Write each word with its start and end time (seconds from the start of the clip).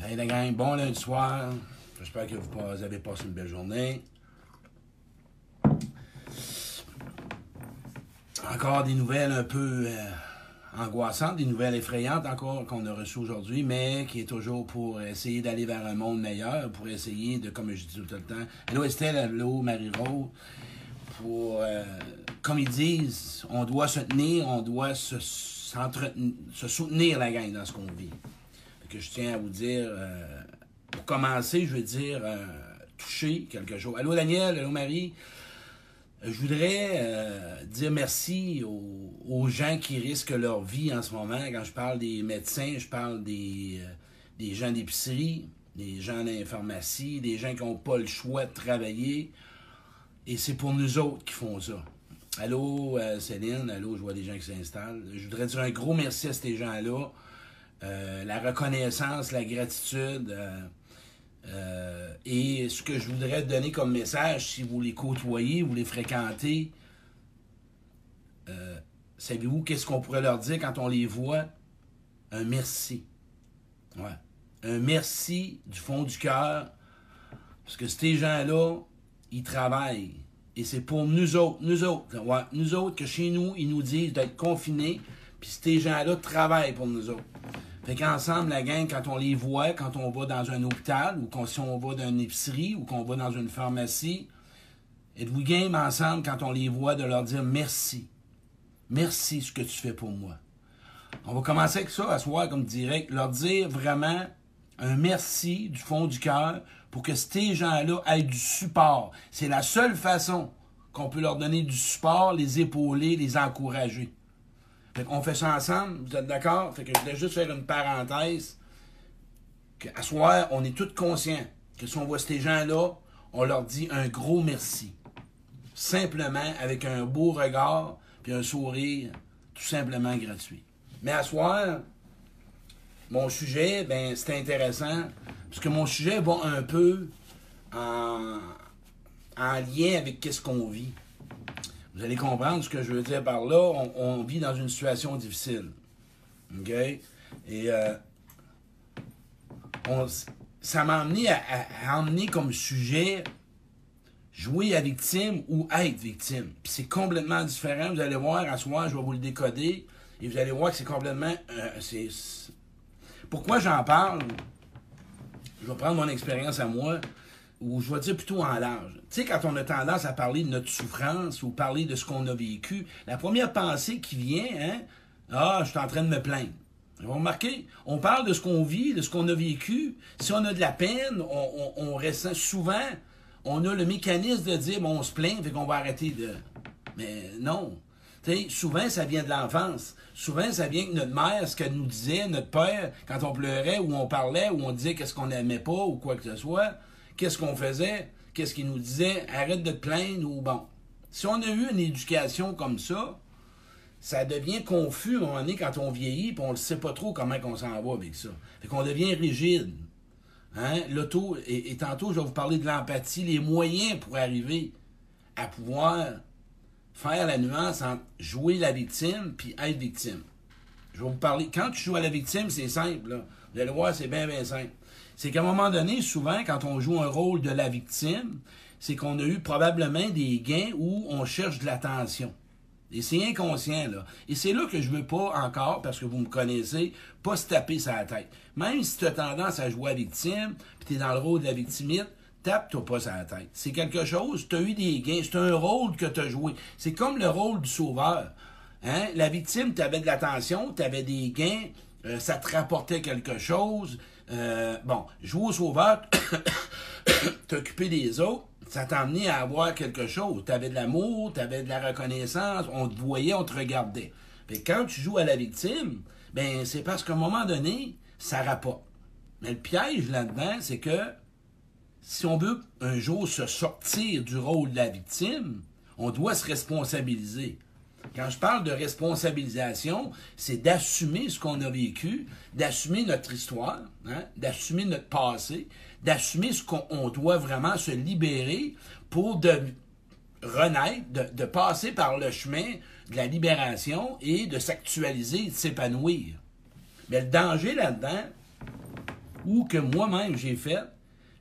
Hey 0.00 0.14
la 0.14 0.26
gang, 0.26 0.54
bon 0.54 0.76
lundi 0.76 0.98
soir. 0.98 1.50
J'espère 1.98 2.26
que 2.28 2.36
vous 2.36 2.82
avez 2.84 2.98
passé 2.98 3.24
une 3.24 3.32
belle 3.32 3.48
journée. 3.48 4.00
Encore 8.48 8.84
des 8.84 8.94
nouvelles 8.94 9.32
un 9.32 9.42
peu 9.42 9.86
euh, 9.86 10.10
angoissantes, 10.78 11.36
des 11.36 11.44
nouvelles 11.44 11.74
effrayantes 11.74 12.26
encore 12.26 12.64
qu'on 12.66 12.86
a 12.86 12.92
reçues 12.92 13.18
aujourd'hui, 13.18 13.64
mais 13.64 14.06
qui 14.08 14.20
est 14.20 14.28
toujours 14.28 14.66
pour 14.66 15.02
essayer 15.02 15.42
d'aller 15.42 15.66
vers 15.66 15.84
un 15.84 15.94
monde 15.94 16.20
meilleur, 16.20 16.70
pour 16.70 16.86
essayer 16.86 17.38
de, 17.38 17.50
comme 17.50 17.70
je 17.72 17.84
dis 17.84 17.96
tout 17.96 18.14
le 18.14 18.20
temps, 18.20 18.34
hello 18.70 18.84
Estelle, 18.84 19.16
hello 19.16 19.62
Marie-Rose, 19.62 20.28
pour, 21.20 21.58
euh, 21.60 21.82
comme 22.40 22.60
ils 22.60 22.70
disent, 22.70 23.44
on 23.50 23.64
doit 23.64 23.88
se 23.88 24.00
tenir, 24.00 24.46
on 24.46 24.62
doit 24.62 24.94
se, 24.94 25.18
se 25.18 26.68
soutenir 26.68 27.18
la 27.18 27.32
gang 27.32 27.52
dans 27.52 27.64
ce 27.64 27.72
qu'on 27.72 27.86
vit 27.98 28.10
que 28.88 28.98
je 28.98 29.10
tiens 29.10 29.34
à 29.34 29.38
vous 29.38 29.50
dire. 29.50 29.86
Euh, 29.88 30.42
pour 30.90 31.04
commencer, 31.04 31.66
je 31.66 31.74
veux 31.74 31.82
dire 31.82 32.20
euh, 32.24 32.46
toucher 32.96 33.42
quelque 33.50 33.78
chose. 33.78 33.94
Allô 33.98 34.14
Daniel, 34.14 34.58
allô 34.58 34.70
Marie. 34.70 35.12
Je 36.22 36.32
voudrais 36.32 36.90
euh, 36.94 37.64
dire 37.64 37.90
merci 37.90 38.64
aux, 38.64 39.48
gens 39.48 39.78
qui 39.78 39.98
risquent 39.98 40.30
leur 40.30 40.62
vie 40.62 40.92
en 40.92 41.02
ce 41.02 41.14
moment. 41.14 41.40
Quand 41.52 41.62
je 41.62 41.72
parle 41.72 41.98
des 41.98 42.22
médecins, 42.22 42.74
je 42.78 42.86
parle 42.86 43.22
des, 43.22 43.80
des 44.38 44.54
gens 44.54 44.72
d'épicerie, 44.72 45.48
des 45.76 46.00
gens 46.00 46.24
d'informatie, 46.24 47.20
des 47.20 47.38
gens 47.38 47.54
qui 47.54 47.62
n'ont 47.62 47.76
pas 47.76 47.98
le 47.98 48.06
choix 48.06 48.46
de 48.46 48.52
travailler. 48.52 49.30
Et 50.26 50.36
c'est 50.36 50.54
pour 50.54 50.74
nous 50.74 50.98
autres 50.98 51.24
qui 51.24 51.34
font 51.34 51.60
ça. 51.60 51.84
Allô 52.38 52.98
Céline, 53.20 53.70
allô, 53.70 53.96
je 53.96 54.02
vois 54.02 54.12
des 54.14 54.24
gens 54.24 54.34
qui 54.34 54.42
s'installent. 54.42 55.02
Je 55.14 55.24
voudrais 55.24 55.46
dire 55.46 55.60
un 55.60 55.70
gros 55.70 55.94
merci 55.94 56.28
à 56.28 56.32
ces 56.32 56.56
gens-là. 56.56 57.12
Euh, 57.84 58.24
la 58.24 58.40
reconnaissance, 58.40 59.32
la 59.32 59.44
gratitude. 59.44 60.30
Euh, 60.30 60.60
euh, 61.46 62.14
et 62.24 62.68
ce 62.68 62.82
que 62.82 62.98
je 62.98 63.08
voudrais 63.08 63.42
donner 63.42 63.70
comme 63.70 63.92
message, 63.92 64.48
si 64.48 64.62
vous 64.62 64.80
les 64.80 64.94
côtoyez, 64.94 65.62
vous 65.62 65.74
les 65.74 65.84
fréquentez, 65.84 66.72
savez-vous 69.18 69.62
qu'est-ce 69.62 69.84
qu'on 69.84 70.00
pourrait 70.00 70.22
leur 70.22 70.38
dire 70.38 70.58
quand 70.58 70.78
on 70.78 70.88
les 70.88 71.06
voit? 71.06 71.44
Un 72.32 72.44
merci. 72.44 73.04
Ouais. 73.96 74.16
Un 74.62 74.78
merci 74.78 75.60
du 75.66 75.78
fond 75.78 76.02
du 76.02 76.16
cœur. 76.16 76.70
Parce 77.64 77.76
que 77.76 77.86
ces 77.86 78.16
gens-là, 78.16 78.78
ils 79.30 79.42
travaillent. 79.42 80.14
Et 80.56 80.64
c'est 80.64 80.80
pour 80.80 81.04
nous 81.04 81.36
autres, 81.36 81.58
nous 81.60 81.84
autres, 81.84 82.18
ouais, 82.18 82.40
nous 82.52 82.74
autres 82.74 82.96
que 82.96 83.06
chez 83.06 83.30
nous, 83.30 83.54
ils 83.56 83.68
nous 83.68 83.82
disent 83.82 84.12
d'être 84.12 84.36
confinés. 84.36 85.00
Puis 85.40 85.50
ces 85.62 85.78
gens-là 85.78 86.16
travaillent 86.16 86.72
pour 86.72 86.86
nous 86.86 87.10
autres. 87.10 87.24
Fait 87.88 87.94
qu'ensemble, 87.94 88.50
la 88.50 88.60
gang, 88.60 88.86
quand 88.86 89.08
on 89.08 89.16
les 89.16 89.34
voit, 89.34 89.70
quand 89.70 89.96
on 89.96 90.10
va 90.10 90.26
dans 90.26 90.50
un 90.50 90.62
hôpital, 90.62 91.18
ou 91.18 91.24
quand, 91.24 91.46
si 91.46 91.58
on 91.58 91.78
va 91.78 91.94
dans 91.94 92.10
une 92.10 92.20
épicerie, 92.20 92.74
ou 92.74 92.84
qu'on 92.84 93.02
va 93.02 93.16
dans 93.16 93.30
une 93.30 93.48
pharmacie, 93.48 94.28
êtes-vous 95.16 95.40
game 95.40 95.74
ensemble, 95.74 96.22
quand 96.22 96.42
on 96.42 96.52
les 96.52 96.68
voit, 96.68 96.96
de 96.96 97.04
leur 97.04 97.22
dire 97.22 97.42
merci? 97.42 98.06
Merci 98.90 99.40
ce 99.40 99.52
que 99.52 99.62
tu 99.62 99.80
fais 99.80 99.94
pour 99.94 100.10
moi. 100.10 100.34
On 101.24 101.32
va 101.32 101.40
commencer 101.40 101.78
avec 101.78 101.88
ça, 101.88 102.10
à 102.10 102.18
soir, 102.18 102.50
comme 102.50 102.66
direct, 102.66 103.10
leur 103.10 103.30
dire 103.30 103.70
vraiment 103.70 104.26
un 104.78 104.96
merci 104.96 105.70
du 105.70 105.78
fond 105.78 106.06
du 106.06 106.20
cœur 106.20 106.60
pour 106.90 107.00
que 107.00 107.14
ces 107.14 107.54
gens-là 107.54 108.02
aient 108.06 108.22
du 108.22 108.36
support. 108.36 109.12
C'est 109.30 109.48
la 109.48 109.62
seule 109.62 109.96
façon 109.96 110.50
qu'on 110.92 111.08
peut 111.08 111.22
leur 111.22 111.36
donner 111.36 111.62
du 111.62 111.74
support, 111.74 112.34
les 112.34 112.60
épauler, 112.60 113.16
les 113.16 113.38
encourager. 113.38 114.12
On 115.08 115.22
fait 115.22 115.34
ça 115.34 115.54
ensemble, 115.54 115.98
vous 116.06 116.16
êtes 116.16 116.26
d'accord? 116.26 116.74
Fait 116.74 116.84
que 116.84 116.92
je 116.94 117.00
voulais 117.00 117.16
juste 117.16 117.34
faire 117.34 117.50
une 117.50 117.64
parenthèse. 117.64 118.58
Qu'à 119.78 120.02
soir, 120.02 120.48
on 120.50 120.64
est 120.64 120.76
tous 120.76 120.92
conscients 120.94 121.46
que 121.78 121.86
si 121.86 121.96
on 121.96 122.04
voit 122.04 122.18
ces 122.18 122.40
gens-là, 122.40 122.94
on 123.32 123.44
leur 123.44 123.62
dit 123.62 123.88
un 123.90 124.08
gros 124.08 124.42
merci. 124.42 124.92
Simplement 125.74 126.52
avec 126.60 126.84
un 126.84 127.04
beau 127.04 127.32
regard 127.32 127.98
puis 128.22 128.32
un 128.32 128.42
sourire 128.42 129.12
tout 129.54 129.62
simplement 129.62 130.16
gratuit. 130.16 130.62
Mais 131.02 131.12
à 131.12 131.22
soir, 131.22 131.80
mon 133.10 133.28
sujet, 133.28 133.84
ben, 133.84 134.14
c'est 134.16 134.38
intéressant, 134.38 135.04
parce 135.48 135.60
que 135.60 135.68
mon 135.68 135.86
sujet 135.86 136.20
va 136.20 136.36
un 136.44 136.62
peu 136.62 137.08
en, 137.72 138.38
en 139.36 139.52
lien 139.60 139.98
avec 139.98 140.20
qu'est-ce 140.20 140.40
qu'on 140.40 140.68
vit. 140.68 140.92
Vous 141.98 142.04
allez 142.04 142.14
comprendre 142.14 142.62
ce 142.62 142.68
que 142.68 142.80
je 142.80 142.92
veux 142.92 143.02
dire 143.02 143.24
par 143.24 143.44
là. 143.44 143.72
On, 143.96 144.22
vit 144.22 144.38
dans 144.38 144.54
une 144.54 144.68
situation 144.68 145.16
difficile. 145.16 145.72
OK? 146.56 146.68
Et 146.70 147.00
euh, 147.50 147.94
ça 150.60 150.84
m'a 150.84 151.00
amené 151.00 151.28
à, 151.28 151.98
emmener 151.98 152.26
comme 152.26 152.52
sujet 152.52 153.24
jouer 154.32 154.76
à 154.76 154.80
victime 154.80 155.42
ou 155.48 155.66
être 155.72 155.98
victime. 155.98 156.52
C'est 156.62 156.88
complètement 156.88 157.42
différent. 157.42 157.92
Vous 157.92 158.00
allez 158.00 158.14
voir, 158.14 158.44
à 158.44 158.56
ce 158.56 158.68
moment, 158.68 158.86
je 158.86 158.94
vais 158.94 159.02
vous 159.02 159.12
le 159.12 159.18
décoder. 159.18 159.84
Et 160.22 160.28
vous 160.28 160.38
allez 160.38 160.52
voir 160.52 160.70
que 160.70 160.76
c'est 160.76 160.84
complètement. 160.84 161.34
Euh, 161.50 162.08
pourquoi 163.28 163.58
j'en 163.58 163.82
parle? 163.82 164.20
Je 165.60 165.66
vais 165.66 165.76
prendre 165.76 165.96
mon 165.96 166.08
expérience 166.08 166.60
à 166.60 166.66
moi 166.66 167.00
ou 167.60 167.80
je 167.80 167.92
vais 167.92 168.00
dire 168.00 168.16
plutôt 168.16 168.42
en 168.42 168.58
large. 168.58 168.92
Tu 169.10 169.22
sais, 169.22 169.24
quand 169.24 169.40
on 169.44 169.56
a 169.56 169.64
tendance 169.64 170.04
à 170.04 170.12
parler 170.12 170.44
de 170.44 170.48
notre 170.50 170.68
souffrance 170.68 171.42
ou 171.42 171.50
parler 171.50 171.84
de 171.84 171.96
ce 171.96 172.04
qu'on 172.04 172.26
a 172.26 172.34
vécu, 172.34 172.86
la 173.06 173.16
première 173.16 173.52
pensée 173.52 174.00
qui 174.00 174.16
vient, 174.16 174.46
hein, 174.60 174.80
ah, 175.32 175.60
je 175.64 175.70
suis 175.70 175.78
en 175.78 175.86
train 175.86 176.02
de 176.02 176.08
me 176.08 176.22
plaindre. 176.22 176.52
Vous 177.00 177.12
remarquez, 177.12 177.66
on 177.86 177.98
parle 177.98 178.26
de 178.26 178.32
ce 178.32 178.40
qu'on 178.40 178.64
vit, 178.64 178.92
de 178.92 179.02
ce 179.02 179.10
qu'on 179.10 179.28
a 179.28 179.34
vécu. 179.34 179.96
Si 180.20 180.32
on 180.32 180.44
a 180.44 180.52
de 180.52 180.60
la 180.60 180.72
peine, 180.72 181.22
on, 181.76 181.94
ressent 181.96 182.34
souvent, 182.34 182.72
on 183.44 183.64
a 183.64 183.74
le 183.74 183.86
mécanisme 183.86 184.50
de 184.50 184.56
dire, 184.56 184.80
bon, 184.80 184.98
on 184.98 185.02
se 185.02 185.12
plaint, 185.12 185.42
fait 185.42 185.50
qu'on 185.50 185.64
va 185.64 185.76
arrêter 185.76 186.10
de. 186.10 186.34
Mais 186.96 187.30
non. 187.40 187.78
Tu 188.24 188.32
sais, 188.32 188.46
souvent, 188.48 188.88
ça 188.88 189.04
vient 189.04 189.22
de 189.22 189.28
l'enfance. 189.28 189.94
Souvent, 190.12 190.50
ça 190.50 190.66
vient 190.66 190.88
de 190.88 190.94
notre 190.94 191.14
mère, 191.14 191.46
ce 191.46 191.54
qu'elle 191.54 191.72
nous 191.72 191.86
disait, 191.86 192.26
notre 192.26 192.48
père, 192.48 192.92
quand 193.06 193.22
on 193.22 193.32
pleurait 193.32 193.78
ou 193.78 193.94
on 193.94 194.08
parlait 194.08 194.50
ou 194.50 194.64
on 194.64 194.72
disait 194.72 194.96
qu'est-ce 194.96 195.14
qu'on 195.14 195.28
n'aimait 195.28 195.60
pas 195.60 195.84
ou 195.84 195.96
quoi 195.96 196.16
que 196.16 196.24
ce 196.24 196.34
soit 196.34 196.74
qu'est-ce 197.18 197.36
qu'on 197.36 197.54
faisait, 197.54 198.08
qu'est-ce 198.32 198.54
qu'il 198.54 198.66
nous 198.66 198.78
disait, 198.78 199.26
arrête 199.28 199.62
de 199.62 199.72
te 199.72 199.76
plaindre 199.76 200.30
ou 200.30 200.40
bon. 200.40 200.62
Si 201.10 201.26
on 201.26 201.42
a 201.42 201.46
eu 201.46 201.68
une 201.70 201.80
éducation 201.80 202.54
comme 202.54 202.78
ça, 202.78 203.18
ça 204.00 204.24
devient 204.24 204.64
confus 204.64 205.16
à 205.16 205.18
un 205.18 205.20
moment 205.20 205.40
donné 205.40 205.56
quand 205.56 205.76
on 205.76 205.90
vieillit, 205.90 206.32
puis 206.32 206.44
on 206.46 206.52
ne 206.52 206.56
sait 206.56 206.78
pas 206.78 206.92
trop 206.92 207.12
comment 207.12 207.34
on 207.44 207.56
s'en 207.56 207.82
va 207.82 207.92
avec 207.92 208.14
ça. 208.14 208.30
Fait 208.62 208.68
qu'on 208.68 208.84
devient 208.84 209.14
rigide. 209.14 209.74
Hein? 210.56 210.76
Et, 211.46 211.76
tantôt, 211.76 212.12
je 212.12 212.20
vais 212.20 212.26
vous 212.26 212.32
parler 212.32 212.58
de 212.58 212.66
l'empathie, 212.66 213.24
les 213.24 213.40
moyens 213.40 213.98
pour 214.00 214.16
arriver 214.16 214.72
à 215.36 215.46
pouvoir 215.46 216.06
faire 216.94 217.26
la 217.26 217.38
nuance 217.38 217.82
entre 217.82 218.02
jouer 218.18 218.54
la 218.54 218.72
victime 218.72 219.34
puis 219.36 219.54
être 219.58 219.78
victime. 219.78 220.22
Je 220.94 221.02
vais 221.02 221.10
vous 221.10 221.16
parler. 221.16 221.48
Quand 221.52 221.70
tu 221.70 221.82
joues 221.82 221.96
à 221.96 222.00
la 222.00 222.08
victime, 222.08 222.50
c'est 222.50 222.68
simple. 222.68 223.24
Vous 223.52 223.60
allez 223.60 223.70
voir, 223.70 223.94
c'est 223.94 224.08
bien, 224.08 224.26
bien 224.26 224.44
simple 224.44 224.70
c'est 225.18 225.32
qu'à 225.32 225.40
un 225.40 225.42
moment 225.42 225.68
donné, 225.68 226.00
souvent, 226.00 226.44
quand 226.46 226.62
on 226.62 226.78
joue 226.78 227.02
un 227.02 227.08
rôle 227.08 227.40
de 227.40 227.50
la 227.50 227.68
victime, 227.68 228.38
c'est 228.78 228.94
qu'on 228.94 229.18
a 229.18 229.24
eu 229.24 229.40
probablement 229.40 230.08
des 230.10 230.38
gains 230.38 230.70
où 230.78 231.06
on 231.10 231.24
cherche 231.24 231.58
de 231.58 231.66
l'attention. 231.66 232.32
Et 232.92 233.02
c'est 233.02 233.26
inconscient, 233.26 233.88
là. 233.90 234.06
Et 234.28 234.36
c'est 234.36 234.52
là 234.52 234.66
que 234.70 234.80
je 234.80 234.88
veux 234.90 235.04
pas 235.04 235.32
encore, 235.42 235.82
parce 235.82 235.98
que 235.98 236.04
vous 236.04 236.18
me 236.18 236.28
connaissez, 236.28 236.92
pas 237.20 237.36
se 237.36 237.48
taper 237.48 237.78
la 237.84 238.04
tête. 238.04 238.28
Même 238.54 238.84
si 238.84 238.98
tu 238.98 239.06
as 239.06 239.10
tendance 239.10 239.58
à 239.58 239.68
jouer 239.68 239.90
à 239.90 239.94
victime, 239.94 240.54
puis 240.78 240.86
tu 240.86 240.94
es 240.94 240.98
dans 240.98 241.12
le 241.12 241.18
rôle 241.18 241.40
de 241.40 241.46
la 241.46 241.52
victimite, 241.52 242.06
tape-toi 242.44 242.84
pas 242.84 242.98
la 243.06 243.24
tête. 243.24 243.48
C'est 243.52 243.72
quelque 243.72 244.04
chose, 244.04 244.46
tu 244.48 244.54
as 244.54 244.60
eu 244.60 244.74
des 244.74 245.00
gains, 245.00 245.22
c'est 245.24 245.36
un 245.36 245.56
rôle 245.56 245.96
que 245.96 246.06
tu 246.06 246.20
as 246.20 246.28
joué. 246.28 246.54
C'est 246.76 246.92
comme 246.92 247.18
le 247.18 247.28
rôle 247.28 247.60
du 247.60 247.68
sauveur. 247.68 248.30
Hein? 248.84 249.08
La 249.16 249.28
victime, 249.28 249.74
tu 249.74 249.82
avais 249.82 249.98
de 249.98 250.06
l'attention, 250.06 250.72
tu 250.72 250.80
avais 250.80 251.02
des 251.02 251.30
gains, 251.30 251.64
euh, 252.06 252.20
ça 252.20 252.34
te 252.34 252.52
rapportait 252.52 253.02
quelque 253.02 253.36
chose, 253.36 253.98
euh, 254.30 254.76
bon, 254.84 255.06
jouer 255.22 255.46
au 255.48 255.52
sauveur, 255.52 256.02
t'occuper 257.48 257.88
des 257.88 258.20
autres, 258.20 258.44
ça 258.68 258.84
t'a 258.84 259.00
à 259.00 259.34
avoir 259.34 259.74
quelque 259.74 260.06
chose. 260.06 260.42
Tu 260.44 260.52
avais 260.52 260.68
de 260.68 260.74
l'amour, 260.74 261.32
tu 261.32 261.40
avais 261.40 261.62
de 261.62 261.68
la 261.68 261.86
reconnaissance, 261.88 262.66
on 262.72 262.88
te 262.88 262.98
voyait, 262.98 263.34
on 263.34 263.44
te 263.44 263.54
regardait. 263.54 264.12
Mais 264.50 264.60
quand 264.60 264.84
tu 264.86 265.00
joues 265.00 265.18
à 265.18 265.24
la 265.24 265.36
victime, 265.36 266.02
ben 266.34 266.64
c'est 266.64 266.82
parce 266.82 267.02
qu'à 267.02 267.14
un 267.14 267.16
moment 267.16 267.44
donné, 267.44 267.96
ça 268.18 268.42
rapporte. 268.42 268.82
Mais 269.40 269.50
le 269.50 269.56
piège 269.56 270.10
là-dedans, 270.10 270.56
c'est 270.60 270.78
que 270.78 270.98
si 272.02 272.26
on 272.26 272.36
veut 272.36 272.60
un 272.80 272.98
jour 272.98 273.28
se 273.28 273.46
sortir 273.46 274.22
du 274.24 274.36
rôle 274.36 274.70
de 274.70 274.76
la 274.76 274.88
victime, 274.88 275.62
on 275.96 276.10
doit 276.10 276.34
se 276.34 276.46
responsabiliser. 276.46 277.58
Quand 278.14 278.30
je 278.30 278.38
parle 278.38 278.64
de 278.64 278.70
responsabilisation, 278.70 280.10
c'est 280.36 280.58
d'assumer 280.58 281.28
ce 281.28 281.38
qu'on 281.38 281.60
a 281.60 281.70
vécu, 281.70 282.26
d'assumer 282.54 283.04
notre 283.04 283.32
histoire, 283.32 283.80
hein, 284.06 284.24
d'assumer 284.36 284.84
notre 284.84 285.08
passé, 285.08 285.68
d'assumer 286.02 286.52
ce 286.52 286.62
qu'on 286.62 287.08
doit 287.10 287.38
vraiment 287.38 287.76
se 287.76 287.90
libérer 287.90 288.74
pour 289.10 289.36
de, 289.36 289.62
renaître, 290.42 291.06
de, 291.12 291.44
passer 291.44 291.92
par 291.92 292.18
le 292.18 292.30
chemin 292.30 292.74
de 293.10 293.16
la 293.16 293.26
libération 293.26 294.18
et 294.20 294.46
de 294.46 294.58
s'actualiser, 294.58 295.46
de 295.46 295.54
s'épanouir. 295.54 296.34
Mais 297.08 297.22
le 297.22 297.26
danger 297.26 297.74
là-dedans, 297.74 298.24
ou 299.46 299.64
que 299.64 299.78
moi-même 299.78 300.36
j'ai 300.36 300.56
fait, 300.56 300.84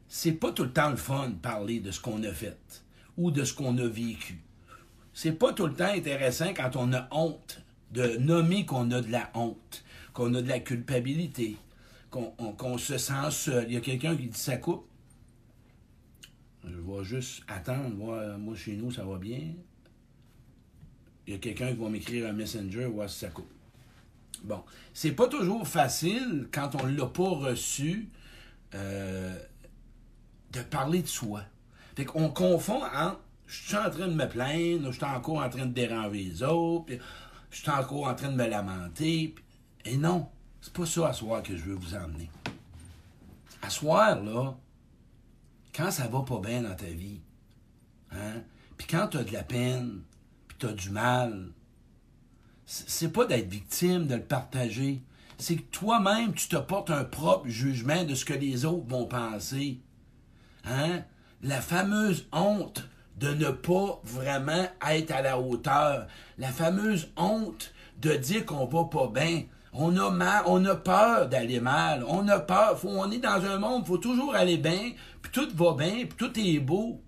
c'est 0.08 0.34
pas 0.34 0.52
tout 0.52 0.64
le 0.64 0.72
temps 0.72 0.90
le 0.90 0.96
fun 0.96 1.30
de 1.30 1.36
parler 1.36 1.80
de 1.80 1.92
ce 1.92 2.00
qu'on 2.00 2.24
a 2.24 2.32
fait 2.32 2.58
ou 3.18 3.32
de 3.32 3.44
ce 3.44 3.54
qu'on 3.54 3.78
a 3.78 3.88
vécu. 3.88 4.40
C'est 5.18 5.32
pas 5.32 5.52
tout 5.52 5.66
le 5.66 5.74
temps 5.74 5.86
intéressant 5.86 6.54
quand 6.54 6.76
on 6.76 6.94
a 6.94 7.08
honte 7.10 7.64
de 7.92 8.18
nommer 8.18 8.68
qu'on 8.68 8.92
a 8.92 9.02
de 9.02 9.12
la 9.12 9.32
honte, 9.34 9.84
qu'on 10.14 10.32
a 10.36 10.44
de 10.44 10.48
la 10.48 10.60
culpabilité, 10.60 11.58
qu'on 12.12 12.78
se 12.78 13.00
sent 13.00 13.32
seul. 13.32 13.66
Il 13.68 13.74
y 13.74 13.78
a 13.78 13.82
quelqu'un 13.82 14.16
qui 14.16 14.28
dit 14.28 14.38
ça 14.38 14.58
coupe. 14.58 14.88
Je 16.64 16.78
vais 16.78 17.04
juste 17.04 17.42
attendre, 17.48 17.96
voir, 17.96 18.38
moi 18.38 18.56
chez 18.56 18.76
nous 18.76 18.92
ça 18.92 19.06
va 19.06 19.18
bien. 19.18 19.42
Il 21.26 21.34
y 21.34 21.36
a 21.36 21.40
quelqu'un 21.40 21.74
qui 21.74 21.82
va 21.82 21.90
m'écrire 21.90 22.30
un 22.30 22.34
messenger, 22.34 22.86
voir 22.86 23.10
si 23.10 23.18
ça 23.18 23.30
coupe. 23.30 23.50
Bon, 24.44 24.64
c'est 24.94 25.14
pas 25.14 25.28
toujours 25.28 25.68
facile 25.68 26.48
quand 26.52 26.76
on 26.76 26.86
l'a 26.86 27.08
pas 27.08 27.30
reçu 27.30 28.08
euh, 28.76 29.36
de 30.52 30.62
parler 30.62 31.02
de 31.02 31.08
soi. 31.08 31.42
Fait 31.96 32.06
qu'on 32.06 32.30
confond 32.30 32.84
en 32.84 33.16
je 33.48 33.68
suis 33.68 33.78
en 33.78 33.90
train 33.90 34.08
de 34.08 34.14
me 34.14 34.28
plaindre, 34.28 34.92
je 34.92 34.98
suis 34.98 35.06
encore 35.06 35.42
en 35.42 35.50
train 35.50 35.66
de 35.66 35.74
déranger 35.74 36.24
les 36.24 36.44
autres, 36.44 36.94
je 37.50 37.58
suis 37.58 37.70
encore 37.70 38.08
en 38.08 38.14
train 38.14 38.30
de 38.30 38.36
me 38.36 38.48
lamenter. 38.48 39.34
Et 39.86 39.98
non, 39.98 40.30
c'est 40.62 40.74
pas 40.74 40.86
ça 40.86 41.08
à 41.08 41.14
soir 41.14 41.42
que 41.42 41.56
je 41.56 41.64
veux 41.64 41.76
vous 41.76 41.96
emmener. 41.96 42.30
À 43.62 43.70
soir, 43.70 44.22
là, 44.22 44.54
quand 45.74 45.92
ça 45.92 46.08
va 46.08 46.22
pas 46.22 46.40
bien 46.40 46.62
dans 46.62 46.76
ta 46.76 46.86
vie, 46.86 47.22
hein, 48.12 48.42
puis 48.78 48.86
quand 48.88 49.08
tu 49.08 49.18
as 49.18 49.24
de 49.24 49.32
la 49.32 49.44
peine, 49.44 50.02
puis 50.48 50.58
tu 50.60 50.66
as 50.68 50.74
du 50.74 50.90
mal, 50.90 51.52
c'est 52.66 53.14
pas 53.14 53.26
d'être 53.26 53.50
victime, 53.50 54.08
de 54.08 54.16
le 54.16 54.24
partager. 54.24 55.02
C'est 55.38 55.56
que 55.56 55.72
toi-même, 55.72 56.34
tu 56.34 56.50
te 56.50 56.58
portes 56.58 56.90
un 56.90 57.06
propre 57.06 57.48
jugement 57.48 58.04
de 58.04 58.14
ce 58.14 58.26
que 58.26 58.34
les 58.34 58.66
autres 58.66 58.88
vont 58.88 59.06
penser. 59.06 59.80
Hein? 60.66 61.04
La 61.42 61.62
fameuse 61.62 62.28
honte 62.34 62.88
de 63.18 63.34
ne 63.34 63.50
pas 63.50 64.00
vraiment 64.04 64.68
être 64.90 65.12
à 65.12 65.22
la 65.22 65.40
hauteur. 65.40 66.08
La 66.38 66.50
fameuse 66.50 67.10
honte 67.18 67.74
de 68.02 68.14
dire 68.14 68.46
qu'on 68.46 68.66
va 68.66 68.86
pas 68.86 69.08
bien. 69.08 69.44
On 69.74 69.96
a 69.98 70.10
mal, 70.10 70.44
on 70.46 70.64
a 70.66 70.76
peur 70.76 71.28
d'aller 71.28 71.60
mal. 71.60 72.04
On 72.08 72.28
a 72.28 72.40
peur. 72.40 72.80
On 72.84 73.12
est 73.12 73.18
dans 73.18 73.44
un 73.46 73.58
monde, 73.58 73.86
faut 73.86 73.98
toujours 73.98 74.36
aller 74.36 74.58
bien, 74.58 74.92
puis 75.22 75.32
tout 75.32 75.50
va 75.56 75.74
bien, 75.74 76.06
puis 76.06 76.18
tout 76.18 76.40
est 76.40 76.60
beau. 76.60 77.02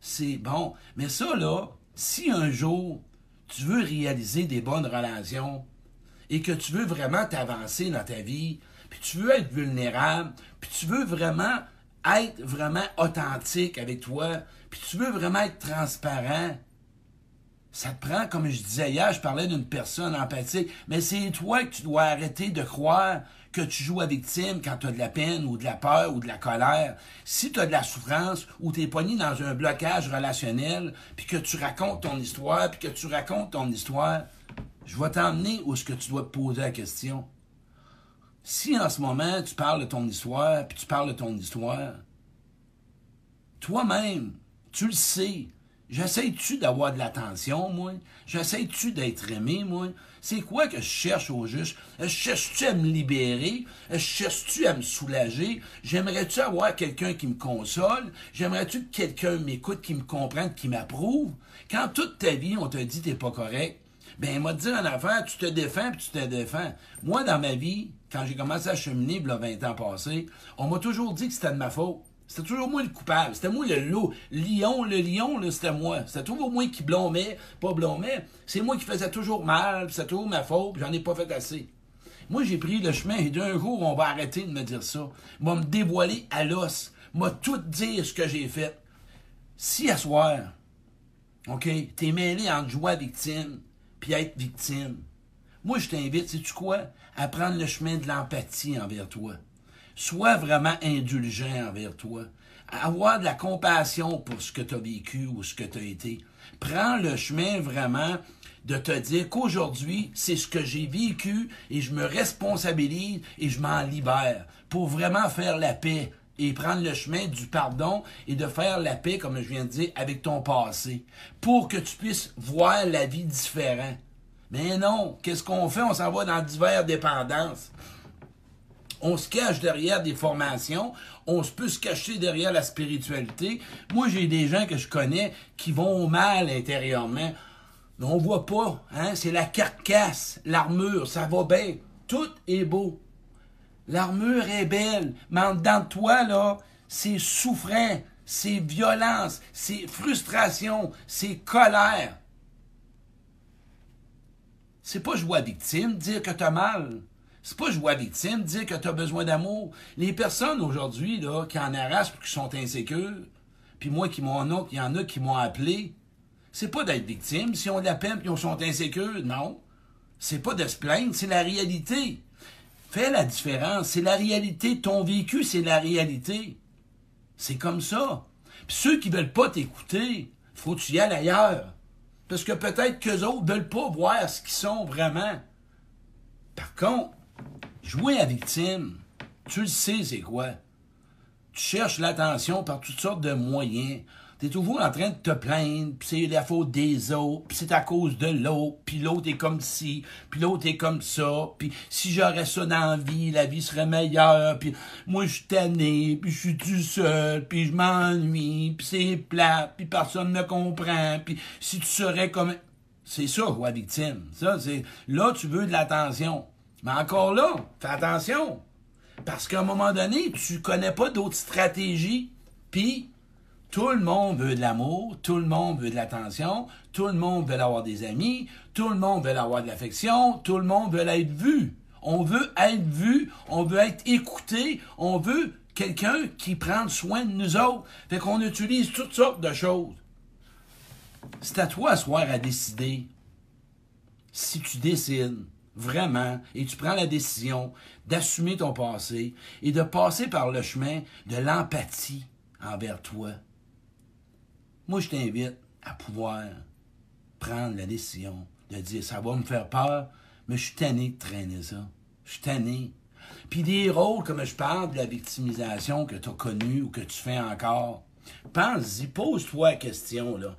C'est 0.00 0.36
bon. 0.36 0.74
Mais 0.96 1.08
ça, 1.08 1.34
là, 1.36 1.68
si 1.94 2.30
un 2.30 2.50
jour 2.50 3.00
tu 3.48 3.62
veux 3.62 3.82
réaliser 3.82 4.44
des 4.44 4.60
bonnes 4.60 4.86
relations 4.86 5.64
et 6.30 6.42
que 6.42 6.52
tu 6.52 6.72
veux 6.72 6.84
vraiment 6.84 7.24
t'avancer 7.24 7.90
dans 7.90 8.04
ta 8.04 8.20
vie, 8.20 8.60
puis 8.90 9.00
tu 9.00 9.18
veux 9.18 9.30
être 9.30 9.52
vulnérable, 9.52 10.32
puis 10.60 10.70
tu 10.70 10.86
veux 10.86 11.04
vraiment 11.04 11.56
être 12.06 12.40
vraiment 12.42 12.84
authentique 12.96 13.78
avec 13.78 14.00
toi, 14.00 14.38
puis 14.70 14.80
tu 14.88 14.96
veux 14.96 15.10
vraiment 15.10 15.40
être 15.40 15.58
transparent, 15.58 16.56
ça 17.72 17.90
te 17.90 18.06
prend, 18.06 18.26
comme 18.26 18.48
je 18.48 18.62
disais 18.62 18.90
hier, 18.90 19.12
je 19.12 19.20
parlais 19.20 19.46
d'une 19.46 19.64
personne 19.64 20.16
empathique, 20.16 20.70
mais 20.88 21.00
c'est 21.00 21.30
toi 21.30 21.62
que 21.64 21.70
tu 21.70 21.82
dois 21.82 22.02
arrêter 22.02 22.48
de 22.48 22.62
croire 22.62 23.20
que 23.52 23.60
tu 23.60 23.82
joues 23.82 24.00
à 24.00 24.06
victime 24.06 24.60
quand 24.62 24.78
tu 24.78 24.86
as 24.86 24.92
de 24.92 24.98
la 24.98 25.08
peine 25.08 25.44
ou 25.44 25.56
de 25.56 25.64
la 25.64 25.74
peur 25.74 26.14
ou 26.14 26.20
de 26.20 26.26
la 26.26 26.38
colère. 26.38 26.96
Si 27.24 27.52
tu 27.52 27.60
as 27.60 27.66
de 27.66 27.72
la 27.72 27.82
souffrance 27.82 28.46
ou 28.60 28.72
tu 28.72 28.82
es 28.82 28.86
pogné 28.86 29.16
dans 29.16 29.42
un 29.42 29.54
blocage 29.54 30.08
relationnel, 30.08 30.92
puis 31.16 31.26
que 31.26 31.36
tu 31.36 31.56
racontes 31.56 32.02
ton 32.02 32.18
histoire, 32.18 32.70
puis 32.70 32.80
que 32.80 32.88
tu 32.88 33.06
racontes 33.06 33.52
ton 33.52 33.68
histoire, 33.70 34.22
je 34.84 34.98
vais 34.98 35.10
t'emmener 35.10 35.60
où 35.64 35.74
est-ce 35.74 35.84
que 35.84 35.92
tu 35.92 36.10
dois 36.10 36.22
te 36.22 36.28
poser 36.28 36.60
la 36.60 36.70
question. 36.70 37.24
Si 38.50 38.78
en 38.78 38.88
ce 38.88 39.02
moment 39.02 39.42
tu 39.42 39.54
parles 39.54 39.82
de 39.82 39.84
ton 39.84 40.08
histoire, 40.08 40.66
puis 40.66 40.78
tu 40.78 40.86
parles 40.86 41.08
de 41.08 41.12
ton 41.12 41.36
histoire, 41.36 41.96
toi-même, 43.60 44.32
tu 44.72 44.86
le 44.86 44.92
sais. 44.92 45.48
J'essaie-tu 45.90 46.56
d'avoir 46.56 46.94
de 46.94 46.98
l'attention, 46.98 47.68
moi? 47.68 47.92
J'essaie-tu 48.24 48.92
d'être 48.92 49.30
aimé, 49.30 49.64
moi? 49.64 49.88
C'est 50.22 50.40
quoi 50.40 50.66
que 50.66 50.78
je 50.78 50.88
cherche 50.88 51.28
au 51.30 51.46
juste? 51.46 51.76
Je 52.00 52.06
cherche-tu 52.06 52.64
à 52.64 52.72
me 52.72 52.86
libérer? 52.86 53.66
Je 53.90 53.98
cherche-tu 53.98 54.66
à 54.66 54.72
me 54.72 54.80
soulager? 54.80 55.60
J'aimerais-tu 55.82 56.40
avoir 56.40 56.74
quelqu'un 56.74 57.12
qui 57.12 57.26
me 57.26 57.34
console? 57.34 58.14
J'aimerais-tu 58.32 58.86
que 58.86 58.96
quelqu'un 58.96 59.36
m'écoute, 59.36 59.82
qui 59.82 59.94
me 59.94 60.04
comprenne, 60.04 60.54
qui 60.54 60.68
m'approuve? 60.68 61.34
Quand 61.70 61.88
toute 61.92 62.16
ta 62.16 62.34
vie, 62.34 62.56
on 62.56 62.68
te 62.68 62.78
dit 62.78 63.02
t'es 63.02 63.14
pas 63.14 63.30
correct, 63.30 63.78
ben, 64.18 64.42
m'a 64.42 64.52
dit 64.52 64.68
en 64.68 64.84
affaire, 64.84 65.24
tu 65.24 65.38
te 65.38 65.46
défends 65.46 65.92
puis 65.92 66.10
tu 66.12 66.18
te 66.18 66.24
défends. 66.26 66.74
Moi, 67.02 67.22
dans 67.22 67.38
ma 67.38 67.54
vie, 67.54 67.92
quand 68.10 68.24
j'ai 68.26 68.34
commencé 68.34 68.68
à 68.68 68.74
cheminer, 68.74 69.22
a 69.30 69.36
20 69.36 69.64
ans 69.64 69.74
passés, 69.74 70.26
on 70.56 70.66
m'a 70.66 70.78
toujours 70.78 71.14
dit 71.14 71.28
que 71.28 71.34
c'était 71.34 71.52
de 71.52 71.56
ma 71.56 71.70
faute. 71.70 71.98
C'était 72.26 72.46
toujours 72.46 72.68
moi 72.68 72.82
le 72.82 72.88
coupable. 72.88 73.34
C'était 73.34 73.48
moi 73.48 73.64
le 73.66 73.88
loup. 73.88 74.12
Lion, 74.30 74.84
le 74.84 74.98
lion, 74.98 75.40
c'était 75.50 75.72
moi. 75.72 76.00
C'était 76.06 76.24
toujours 76.24 76.50
moi 76.50 76.66
qui 76.66 76.82
blâmais, 76.82 77.38
pas 77.60 77.72
blâmais. 77.72 78.26
C'est 78.44 78.60
moi 78.60 78.76
qui 78.76 78.84
faisais 78.84 79.10
toujours 79.10 79.44
mal, 79.44 79.90
c'était 79.90 80.08
toujours 80.08 80.28
ma 80.28 80.42
faute, 80.42 80.76
j'en 80.78 80.92
ai 80.92 81.00
pas 81.00 81.14
fait 81.14 81.32
assez. 81.32 81.68
Moi, 82.28 82.44
j'ai 82.44 82.58
pris 82.58 82.80
le 82.80 82.92
chemin 82.92 83.16
et 83.16 83.30
d'un 83.30 83.52
jour, 83.58 83.80
on 83.80 83.94
va 83.94 84.08
arrêter 84.08 84.42
de 84.42 84.50
me 84.50 84.62
dire 84.62 84.82
ça. 84.82 85.08
Va 85.40 85.54
me 85.54 85.62
dévoiler 85.62 86.26
à 86.30 86.44
l'os. 86.44 86.92
M'a 87.14 87.30
tout 87.30 87.56
dire 87.56 88.04
ce 88.04 88.12
que 88.12 88.28
j'ai 88.28 88.48
fait. 88.48 88.78
Si 89.56 89.90
à 89.90 89.96
soir, 89.96 90.52
OK, 91.46 91.68
t'es 91.96 92.12
mêlé 92.12 92.50
entre 92.50 92.68
joie 92.68 92.96
victime 92.96 93.60
puis 94.00 94.12
être 94.12 94.36
victime, 94.38 94.96
moi, 95.64 95.78
je 95.78 95.88
t'invite, 95.88 96.30
sais-tu 96.30 96.52
quoi? 96.52 96.78
À 97.16 97.28
prendre 97.28 97.58
le 97.58 97.66
chemin 97.66 97.96
de 97.96 98.06
l'empathie 98.06 98.78
envers 98.78 99.08
toi. 99.08 99.34
Sois 99.96 100.36
vraiment 100.36 100.76
indulgent 100.82 101.68
envers 101.68 101.96
toi. 101.96 102.24
Avoir 102.68 103.18
de 103.18 103.24
la 103.24 103.34
compassion 103.34 104.18
pour 104.18 104.40
ce 104.40 104.52
que 104.52 104.62
tu 104.62 104.74
as 104.74 104.78
vécu 104.78 105.26
ou 105.26 105.42
ce 105.42 105.54
que 105.54 105.64
tu 105.64 105.78
as 105.78 105.82
été. 105.82 106.24
Prends 106.60 106.96
le 106.96 107.16
chemin 107.16 107.60
vraiment 107.60 108.16
de 108.64 108.76
te 108.76 108.92
dire 108.92 109.28
qu'aujourd'hui, 109.28 110.10
c'est 110.14 110.36
ce 110.36 110.46
que 110.46 110.64
j'ai 110.64 110.86
vécu 110.86 111.48
et 111.70 111.80
je 111.80 111.92
me 111.92 112.04
responsabilise 112.04 113.20
et 113.38 113.48
je 113.48 113.60
m'en 113.60 113.82
libère 113.82 114.46
pour 114.68 114.86
vraiment 114.86 115.28
faire 115.28 115.58
la 115.58 115.74
paix 115.74 116.12
et 116.38 116.52
prendre 116.52 116.82
le 116.82 116.94
chemin 116.94 117.26
du 117.26 117.46
pardon 117.46 118.02
et 118.26 118.34
de 118.34 118.46
faire 118.46 118.78
la 118.78 118.94
paix, 118.94 119.18
comme 119.18 119.40
je 119.40 119.48
viens 119.48 119.64
de 119.64 119.70
dire, 119.70 119.90
avec 119.96 120.22
ton 120.22 120.40
passé, 120.40 121.04
pour 121.40 121.68
que 121.68 121.76
tu 121.76 121.96
puisses 121.96 122.32
voir 122.36 122.86
la 122.86 123.06
vie 123.06 123.24
différente. 123.24 123.98
Mais 124.50 124.78
non, 124.78 125.18
qu'est-ce 125.22 125.42
qu'on 125.42 125.68
fait? 125.68 125.82
On 125.82 125.94
s'en 125.94 126.10
va 126.10 126.24
dans 126.24 126.42
diverses 126.42 126.86
dépendances 126.86 127.70
on 129.00 129.16
se 129.16 129.28
cache 129.28 129.60
derrière 129.60 130.02
des 130.02 130.14
formations, 130.14 130.92
on 131.26 131.42
se 131.42 131.52
peut 131.52 131.68
se 131.68 131.78
cacher 131.78 132.18
derrière 132.18 132.52
la 132.52 132.62
spiritualité. 132.62 133.60
Moi, 133.92 134.08
j'ai 134.08 134.26
des 134.26 134.48
gens 134.48 134.66
que 134.66 134.76
je 134.76 134.88
connais 134.88 135.32
qui 135.56 135.72
vont 135.72 136.08
mal 136.08 136.50
intérieurement. 136.50 137.32
Mais 137.98 138.06
on 138.06 138.18
voit 138.18 138.46
pas, 138.46 138.82
hein? 138.92 139.14
C'est 139.14 139.32
la 139.32 139.44
carcasse, 139.44 140.40
l'armure, 140.44 141.06
ça 141.06 141.26
va 141.26 141.44
bien. 141.44 141.76
Tout 142.06 142.30
est 142.46 142.64
beau. 142.64 143.00
L'armure 143.88 144.48
est 144.48 144.66
belle, 144.66 145.14
mais 145.30 145.40
en 145.40 145.54
dedans 145.54 145.80
de 145.80 145.86
toi, 145.86 146.22
là, 146.24 146.58
c'est 146.88 147.18
souffrant, 147.18 148.00
c'est 148.24 148.58
violence, 148.58 149.40
c'est 149.52 149.86
frustration, 149.86 150.92
c'est 151.06 151.36
colère. 151.36 152.18
C'est 154.82 155.00
pas 155.00 155.16
jouer 155.16 155.38
à 155.38 155.42
victime, 155.42 155.96
dire 155.96 156.22
que 156.22 156.30
t'as 156.30 156.50
mal. 156.50 157.02
C'est 157.42 157.56
pas 157.56 157.70
jouer 157.70 157.92
à 157.92 157.94
victime, 157.94 158.42
dire 158.42 158.66
que 158.66 158.74
tu 158.74 158.88
as 158.88 158.92
besoin 158.92 159.24
d'amour. 159.24 159.70
Les 159.96 160.12
personnes 160.12 160.60
aujourd'hui 160.60 161.20
là, 161.20 161.46
qui 161.46 161.58
en 161.58 161.72
arrachent 161.72 162.12
et 162.14 162.24
qui 162.24 162.30
sont 162.30 162.54
insécures, 162.54 163.24
puis 163.78 163.90
moi 163.90 164.08
qui 164.08 164.20
m'en 164.22 164.66
il 164.70 164.76
y 164.76 164.80
en 164.80 164.94
a 164.96 165.04
qui 165.04 165.20
m'ont 165.20 165.36
appelé, 165.36 165.94
c'est 166.52 166.68
pas 166.68 166.84
d'être 166.84 167.06
victime. 167.06 167.54
Si 167.54 167.70
on 167.70 167.78
la 167.78 167.94
peine 167.94 168.20
et 168.24 168.28
on 168.28 168.36
sont 168.36 168.60
insécures, 168.62 169.24
non. 169.24 169.60
C'est 170.18 170.40
pas 170.40 170.54
de 170.54 170.66
se 170.66 170.76
plaindre, 170.76 171.14
c'est 171.14 171.26
la 171.26 171.42
réalité. 171.42 172.22
Fais 172.90 173.10
la 173.10 173.24
différence. 173.24 173.88
C'est 173.88 174.02
la 174.02 174.16
réalité. 174.16 174.80
Ton 174.80 175.04
vécu, 175.04 175.44
c'est 175.44 175.62
la 175.62 175.78
réalité. 175.78 176.58
C'est 177.36 177.56
comme 177.56 177.80
ça. 177.80 178.26
Puis 178.66 178.76
ceux 178.76 178.98
qui 178.98 179.10
veulent 179.10 179.32
pas 179.32 179.50
t'écouter, 179.50 180.32
faut 180.54 180.74
que 180.74 180.80
tu 180.80 180.92
y 180.92 181.00
ailles 181.00 181.12
ailleurs. 181.12 181.74
Parce 182.28 182.44
que 182.44 182.52
peut-être 182.52 182.98
qu'eux 182.98 183.22
autres 183.24 183.46
veulent 183.46 183.68
pas 183.68 183.88
voir 183.88 184.28
ce 184.28 184.42
qu'ils 184.42 184.50
sont 184.50 184.84
vraiment. 184.84 185.40
Par 186.54 186.74
contre, 186.74 187.12
Jouer 187.88 188.20
à 188.20 188.26
victime, 188.26 188.98
tu 189.48 189.62
le 189.62 189.66
sais, 189.66 190.04
c'est 190.04 190.20
quoi? 190.20 190.48
Tu 191.54 191.62
cherches 191.62 191.98
l'attention 191.98 192.62
par 192.62 192.80
toutes 192.80 193.00
sortes 193.00 193.22
de 193.22 193.32
moyens. 193.32 194.02
Tu 194.38 194.46
es 194.46 194.48
toujours 194.50 194.80
en 194.80 194.90
train 194.90 195.10
de 195.10 195.16
te 195.16 195.32
plaindre, 195.32 195.94
puis 195.98 196.08
c'est 196.08 196.26
la 196.28 196.44
faute 196.44 196.70
des 196.70 197.12
autres, 197.12 197.46
puis 197.48 197.56
c'est 197.56 197.72
à 197.72 197.80
cause 197.80 198.16
de 198.18 198.28
l'autre, 198.28 198.76
puis 198.84 198.98
l'autre 199.00 199.28
est 199.28 199.36
comme 199.36 199.60
ci, 199.60 200.04
puis 200.30 200.40
l'autre 200.40 200.66
est 200.66 200.76
comme 200.76 201.02
ça, 201.02 201.48
puis 201.58 201.72
si 201.90 202.12
j'aurais 202.12 202.44
ça 202.44 202.64
dans 202.64 202.90
la 202.90 202.96
vie, 202.96 203.32
la 203.32 203.46
vie 203.46 203.60
serait 203.60 203.86
meilleure, 203.86 204.58
puis 204.60 204.74
moi 205.08 205.26
je 205.26 205.34
suis 205.34 205.46
tanné, 205.46 206.18
puis 206.22 206.30
je 206.30 206.38
suis 206.38 206.56
tout 206.56 206.82
seul, 206.82 207.48
puis 207.48 207.66
je 207.66 207.72
m'ennuie, 207.72 208.76
puis 208.78 208.86
c'est 208.86 209.16
plat, 209.16 209.74
puis 209.76 209.86
personne 209.86 210.32
ne 210.32 210.42
comprend, 210.42 211.18
puis 211.24 211.38
si 211.58 211.80
tu 211.80 211.86
serais 211.86 212.30
comme... 212.30 212.54
C'est 213.04 213.26
ça, 213.26 213.44
quoi, 213.56 213.70
victime. 213.70 214.26
Ça, 214.34 214.60
c'est... 214.60 214.84
Là, 215.08 215.32
tu 215.34 215.46
veux 215.46 215.66
de 215.66 215.72
l'attention. 215.72 216.44
Mais 216.82 216.92
encore 216.92 217.32
là, 217.32 217.54
fais 217.80 217.88
attention. 217.88 218.60
Parce 219.24 219.48
qu'à 219.48 219.60
un 219.60 219.64
moment 219.64 219.94
donné, 219.94 220.30
tu 220.32 220.60
connais 220.60 220.92
pas 220.92 221.08
d'autres 221.08 221.34
stratégies, 221.34 222.30
puis 222.70 223.08
tout 223.70 223.90
le 223.90 224.00
monde 224.00 224.38
veut 224.38 224.54
de 224.54 224.60
l'amour, 224.60 225.18
tout 225.22 225.36
le 225.36 225.46
monde 225.46 225.80
veut 225.80 225.90
de 225.90 225.94
l'attention, 225.94 226.68
tout 226.92 227.06
le 227.06 227.12
monde 227.12 227.48
veut 227.48 227.60
avoir 227.60 227.82
des 227.82 228.04
amis, 228.04 228.48
tout 228.72 228.88
le 228.88 228.96
monde 228.96 229.24
veut 229.24 229.38
avoir 229.38 229.62
de 229.62 229.68
l'affection, 229.68 230.38
tout 230.38 230.58
le 230.58 230.64
monde 230.64 230.92
veut 230.92 231.06
être 231.06 231.32
vu. 231.32 231.74
On 232.00 232.22
veut 232.22 232.52
être 232.56 232.86
vu, 232.88 233.30
on 233.48 233.64
veut 233.64 233.78
être 233.78 234.02
écouté, 234.06 234.80
on 234.96 235.18
veut 235.18 235.52
quelqu'un 235.74 236.28
qui 236.38 236.54
prend 236.54 236.88
soin 236.88 237.24
de 237.24 237.32
nous 237.32 237.56
autres. 237.56 237.84
Fait 238.08 238.18
qu'on 238.18 238.40
utilise 238.40 238.90
toutes 238.92 239.12
sortes 239.12 239.40
de 239.40 239.52
choses. 239.52 239.94
C'est 241.40 241.58
à 241.58 241.66
toi, 241.66 241.94
ce 241.96 242.04
soir, 242.04 242.24
à 242.28 242.38
décider. 242.38 243.06
Si 244.32 244.60
tu 244.60 244.78
décides 244.78 245.44
vraiment 245.76 246.40
et 246.54 246.64
tu 246.64 246.76
prends 246.76 246.94
la 246.94 247.06
décision 247.06 247.72
d'assumer 248.06 248.56
ton 248.56 248.72
passé 248.72 249.34
et 249.62 249.72
de 249.72 249.82
passer 249.82 250.28
par 250.28 250.50
le 250.50 250.62
chemin 250.62 251.02
de 251.26 251.36
l'empathie 251.36 252.24
envers 252.62 253.00
toi. 253.02 253.30
Moi, 254.88 255.00
je 255.00 255.10
t'invite 255.10 255.54
à 255.82 255.92
pouvoir 255.92 256.44
prendre 257.38 257.76
la 257.76 257.84
décision 257.84 258.46
de 258.70 258.76
dire 258.76 259.04
ça 259.04 259.20
va 259.20 259.36
me 259.36 259.42
faire 259.42 259.68
peur, 259.68 260.08
mais 260.48 260.56
je 260.56 260.64
suis 260.64 260.76
tanné 260.76 261.10
de 261.10 261.18
traîner 261.18 261.62
ça. 261.62 261.86
Je 262.24 262.32
suis 262.32 262.40
tanné. 262.40 262.92
Puis 263.50 263.62
des 263.62 263.90
rôles, 263.90 264.24
comme 264.24 264.42
je 264.42 264.54
parle 264.54 264.92
de 264.92 264.96
la 264.96 265.04
victimisation 265.04 266.06
que 266.06 266.16
tu 266.16 266.30
as 266.30 266.32
connue 266.32 266.80
ou 266.80 266.88
que 266.88 267.02
tu 267.02 267.18
fais 267.18 267.38
encore, 267.38 268.02
pense-y, 268.54 269.08
pose-toi 269.08 269.72
la 269.72 269.76
question, 269.76 270.38
là. 270.38 270.56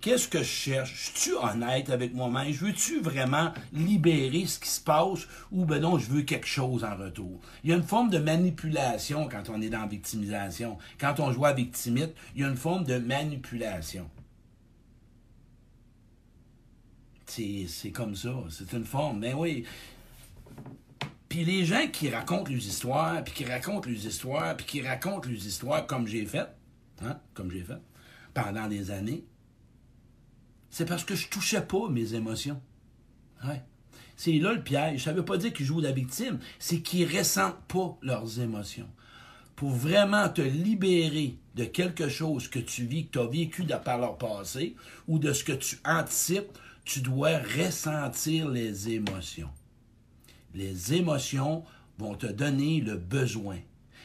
Qu'est-ce 0.00 0.28
que 0.28 0.38
je 0.38 0.44
cherche? 0.44 1.12
Je 1.14 1.20
suis 1.20 1.32
honnête 1.32 1.90
avec 1.90 2.14
moi-même? 2.14 2.52
Je 2.52 2.64
veux-tu 2.64 3.00
vraiment 3.00 3.52
libérer 3.72 4.46
ce 4.46 4.60
qui 4.60 4.68
se 4.68 4.80
passe 4.80 5.26
ou 5.50 5.64
ben 5.64 5.80
non, 5.80 5.98
je 5.98 6.08
veux 6.08 6.22
quelque 6.22 6.46
chose 6.46 6.84
en 6.84 6.96
retour? 6.96 7.40
Il 7.64 7.70
y 7.70 7.72
a 7.72 7.76
une 7.76 7.82
forme 7.82 8.10
de 8.10 8.18
manipulation 8.18 9.28
quand 9.28 9.48
on 9.48 9.60
est 9.60 9.70
dans 9.70 9.86
victimisation. 9.86 10.78
Quand 11.00 11.18
on 11.18 11.32
joue 11.32 11.44
à 11.44 11.52
victimite, 11.52 12.14
il 12.34 12.42
y 12.42 12.44
a 12.44 12.48
une 12.48 12.56
forme 12.56 12.84
de 12.84 12.98
manipulation. 12.98 14.08
C'est 17.26 17.90
comme 17.92 18.14
ça. 18.14 18.34
C'est 18.50 18.72
une 18.72 18.84
forme. 18.84 19.18
Mais 19.18 19.32
ben 19.32 19.38
oui. 19.38 19.64
Puis 21.28 21.44
les 21.44 21.64
gens 21.64 21.88
qui 21.92 22.08
racontent 22.08 22.50
les 22.50 22.68
histoires, 22.68 23.24
puis 23.24 23.34
qui 23.34 23.44
racontent 23.44 23.88
les 23.88 24.06
histoires, 24.06 24.56
puis 24.56 24.66
qui 24.66 24.82
racontent 24.82 25.28
les 25.28 25.46
histoires 25.46 25.86
comme 25.86 26.06
j'ai 26.06 26.24
fait, 26.24 26.46
hein, 27.02 27.18
comme 27.34 27.50
j'ai 27.50 27.62
fait, 27.62 27.80
pendant 28.32 28.68
des 28.68 28.90
années, 28.90 29.24
c'est 30.76 30.84
parce 30.84 31.04
que 31.04 31.14
je 31.14 31.28
touchais 31.28 31.62
pas 31.62 31.88
mes 31.88 32.12
émotions. 32.12 32.60
C'est 34.14 34.32
là 34.32 34.52
le 34.52 34.62
piège. 34.62 35.04
Ça 35.04 35.12
ne 35.12 35.16
veut 35.16 35.24
pas 35.24 35.38
dire 35.38 35.54
qu'ils 35.54 35.64
jouent 35.64 35.80
la 35.80 35.90
victime, 35.90 36.38
c'est 36.58 36.80
qu'ils 36.80 37.16
ressentent 37.16 37.64
pas 37.66 37.96
leurs 38.02 38.40
émotions. 38.40 38.90
Pour 39.54 39.70
vraiment 39.70 40.28
te 40.28 40.42
libérer 40.42 41.38
de 41.54 41.64
quelque 41.64 42.10
chose 42.10 42.48
que 42.48 42.58
tu 42.58 42.84
vis, 42.84 43.06
que 43.06 43.12
tu 43.12 43.18
as 43.20 43.26
vécu 43.26 43.64
de 43.64 43.74
par 43.74 43.96
leur 43.96 44.18
passé, 44.18 44.76
ou 45.08 45.18
de 45.18 45.32
ce 45.32 45.44
que 45.44 45.52
tu 45.52 45.78
anticipes, 45.86 46.58
tu 46.84 47.00
dois 47.00 47.38
ressentir 47.38 48.50
les 48.50 48.90
émotions. 48.90 49.48
Les 50.52 50.92
émotions 50.92 51.64
vont 51.96 52.16
te 52.16 52.26
donner 52.26 52.82
le 52.82 52.98
besoin. 52.98 53.56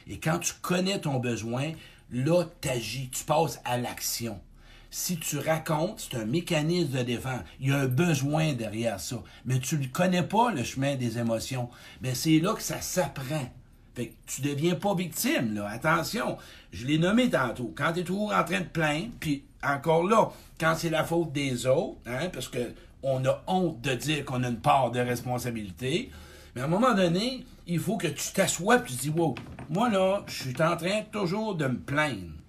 Et 0.07 0.21
quand 0.21 0.39
tu 0.39 0.53
connais 0.61 1.01
ton 1.01 1.19
besoin, 1.19 1.73
là, 2.11 2.45
tu 2.61 2.69
agis, 2.69 3.09
tu 3.09 3.25
passes 3.25 3.59
à 3.65 3.77
l'action 3.77 4.39
si 4.91 5.17
tu 5.17 5.39
racontes, 5.39 6.09
c'est 6.11 6.17
un 6.17 6.25
mécanisme 6.25 6.97
de 6.97 7.03
défense. 7.03 7.41
Il 7.61 7.69
y 7.69 7.71
a 7.71 7.77
un 7.77 7.87
besoin 7.87 8.53
derrière 8.53 8.99
ça. 8.99 9.23
Mais 9.45 9.59
tu 9.59 9.77
ne 9.77 9.87
connais 9.87 10.21
pas, 10.21 10.51
le 10.51 10.63
chemin 10.63 10.95
des 10.95 11.17
émotions. 11.17 11.69
Mais 12.01 12.13
c'est 12.13 12.39
là 12.39 12.53
que 12.53 12.61
ça 12.61 12.81
s'apprend. 12.81 13.49
Fait 13.95 14.07
que 14.07 14.13
tu 14.27 14.41
deviens 14.41 14.75
pas 14.75 14.93
victime, 14.93 15.55
là. 15.55 15.69
Attention. 15.69 16.37
Je 16.73 16.85
l'ai 16.85 16.97
nommé 16.97 17.29
tantôt. 17.29 17.73
Quand 17.75 17.93
tu 17.93 18.01
es 18.01 18.03
toujours 18.03 18.33
en 18.33 18.43
train 18.43 18.59
de 18.59 18.65
plaindre, 18.65 19.11
puis 19.19 19.45
encore 19.63 20.03
là, 20.03 20.29
quand 20.59 20.75
c'est 20.77 20.89
la 20.89 21.05
faute 21.05 21.31
des 21.31 21.65
autres, 21.65 21.99
hein, 22.05 22.29
parce 22.31 22.49
que 22.49 22.73
on 23.03 23.25
a 23.25 23.43
honte 23.47 23.81
de 23.81 23.95
dire 23.95 24.25
qu'on 24.25 24.43
a 24.43 24.49
une 24.49 24.59
part 24.59 24.91
de 24.91 24.99
responsabilité, 24.99 26.11
mais 26.53 26.61
à 26.61 26.65
un 26.65 26.67
moment 26.67 26.93
donné, 26.93 27.45
il 27.65 27.79
faut 27.79 27.97
que 27.97 28.07
tu 28.07 28.31
t'assoies 28.33 28.77
et 28.77 28.83
tu 28.83 28.93
dis, 28.93 29.09
wow, 29.09 29.35
moi 29.69 29.89
là, 29.89 30.23
je 30.27 30.43
suis 30.43 30.61
en 30.61 30.75
train 30.75 31.01
toujours 31.11 31.55
de 31.55 31.67
me 31.67 31.79
plaindre. 31.79 32.40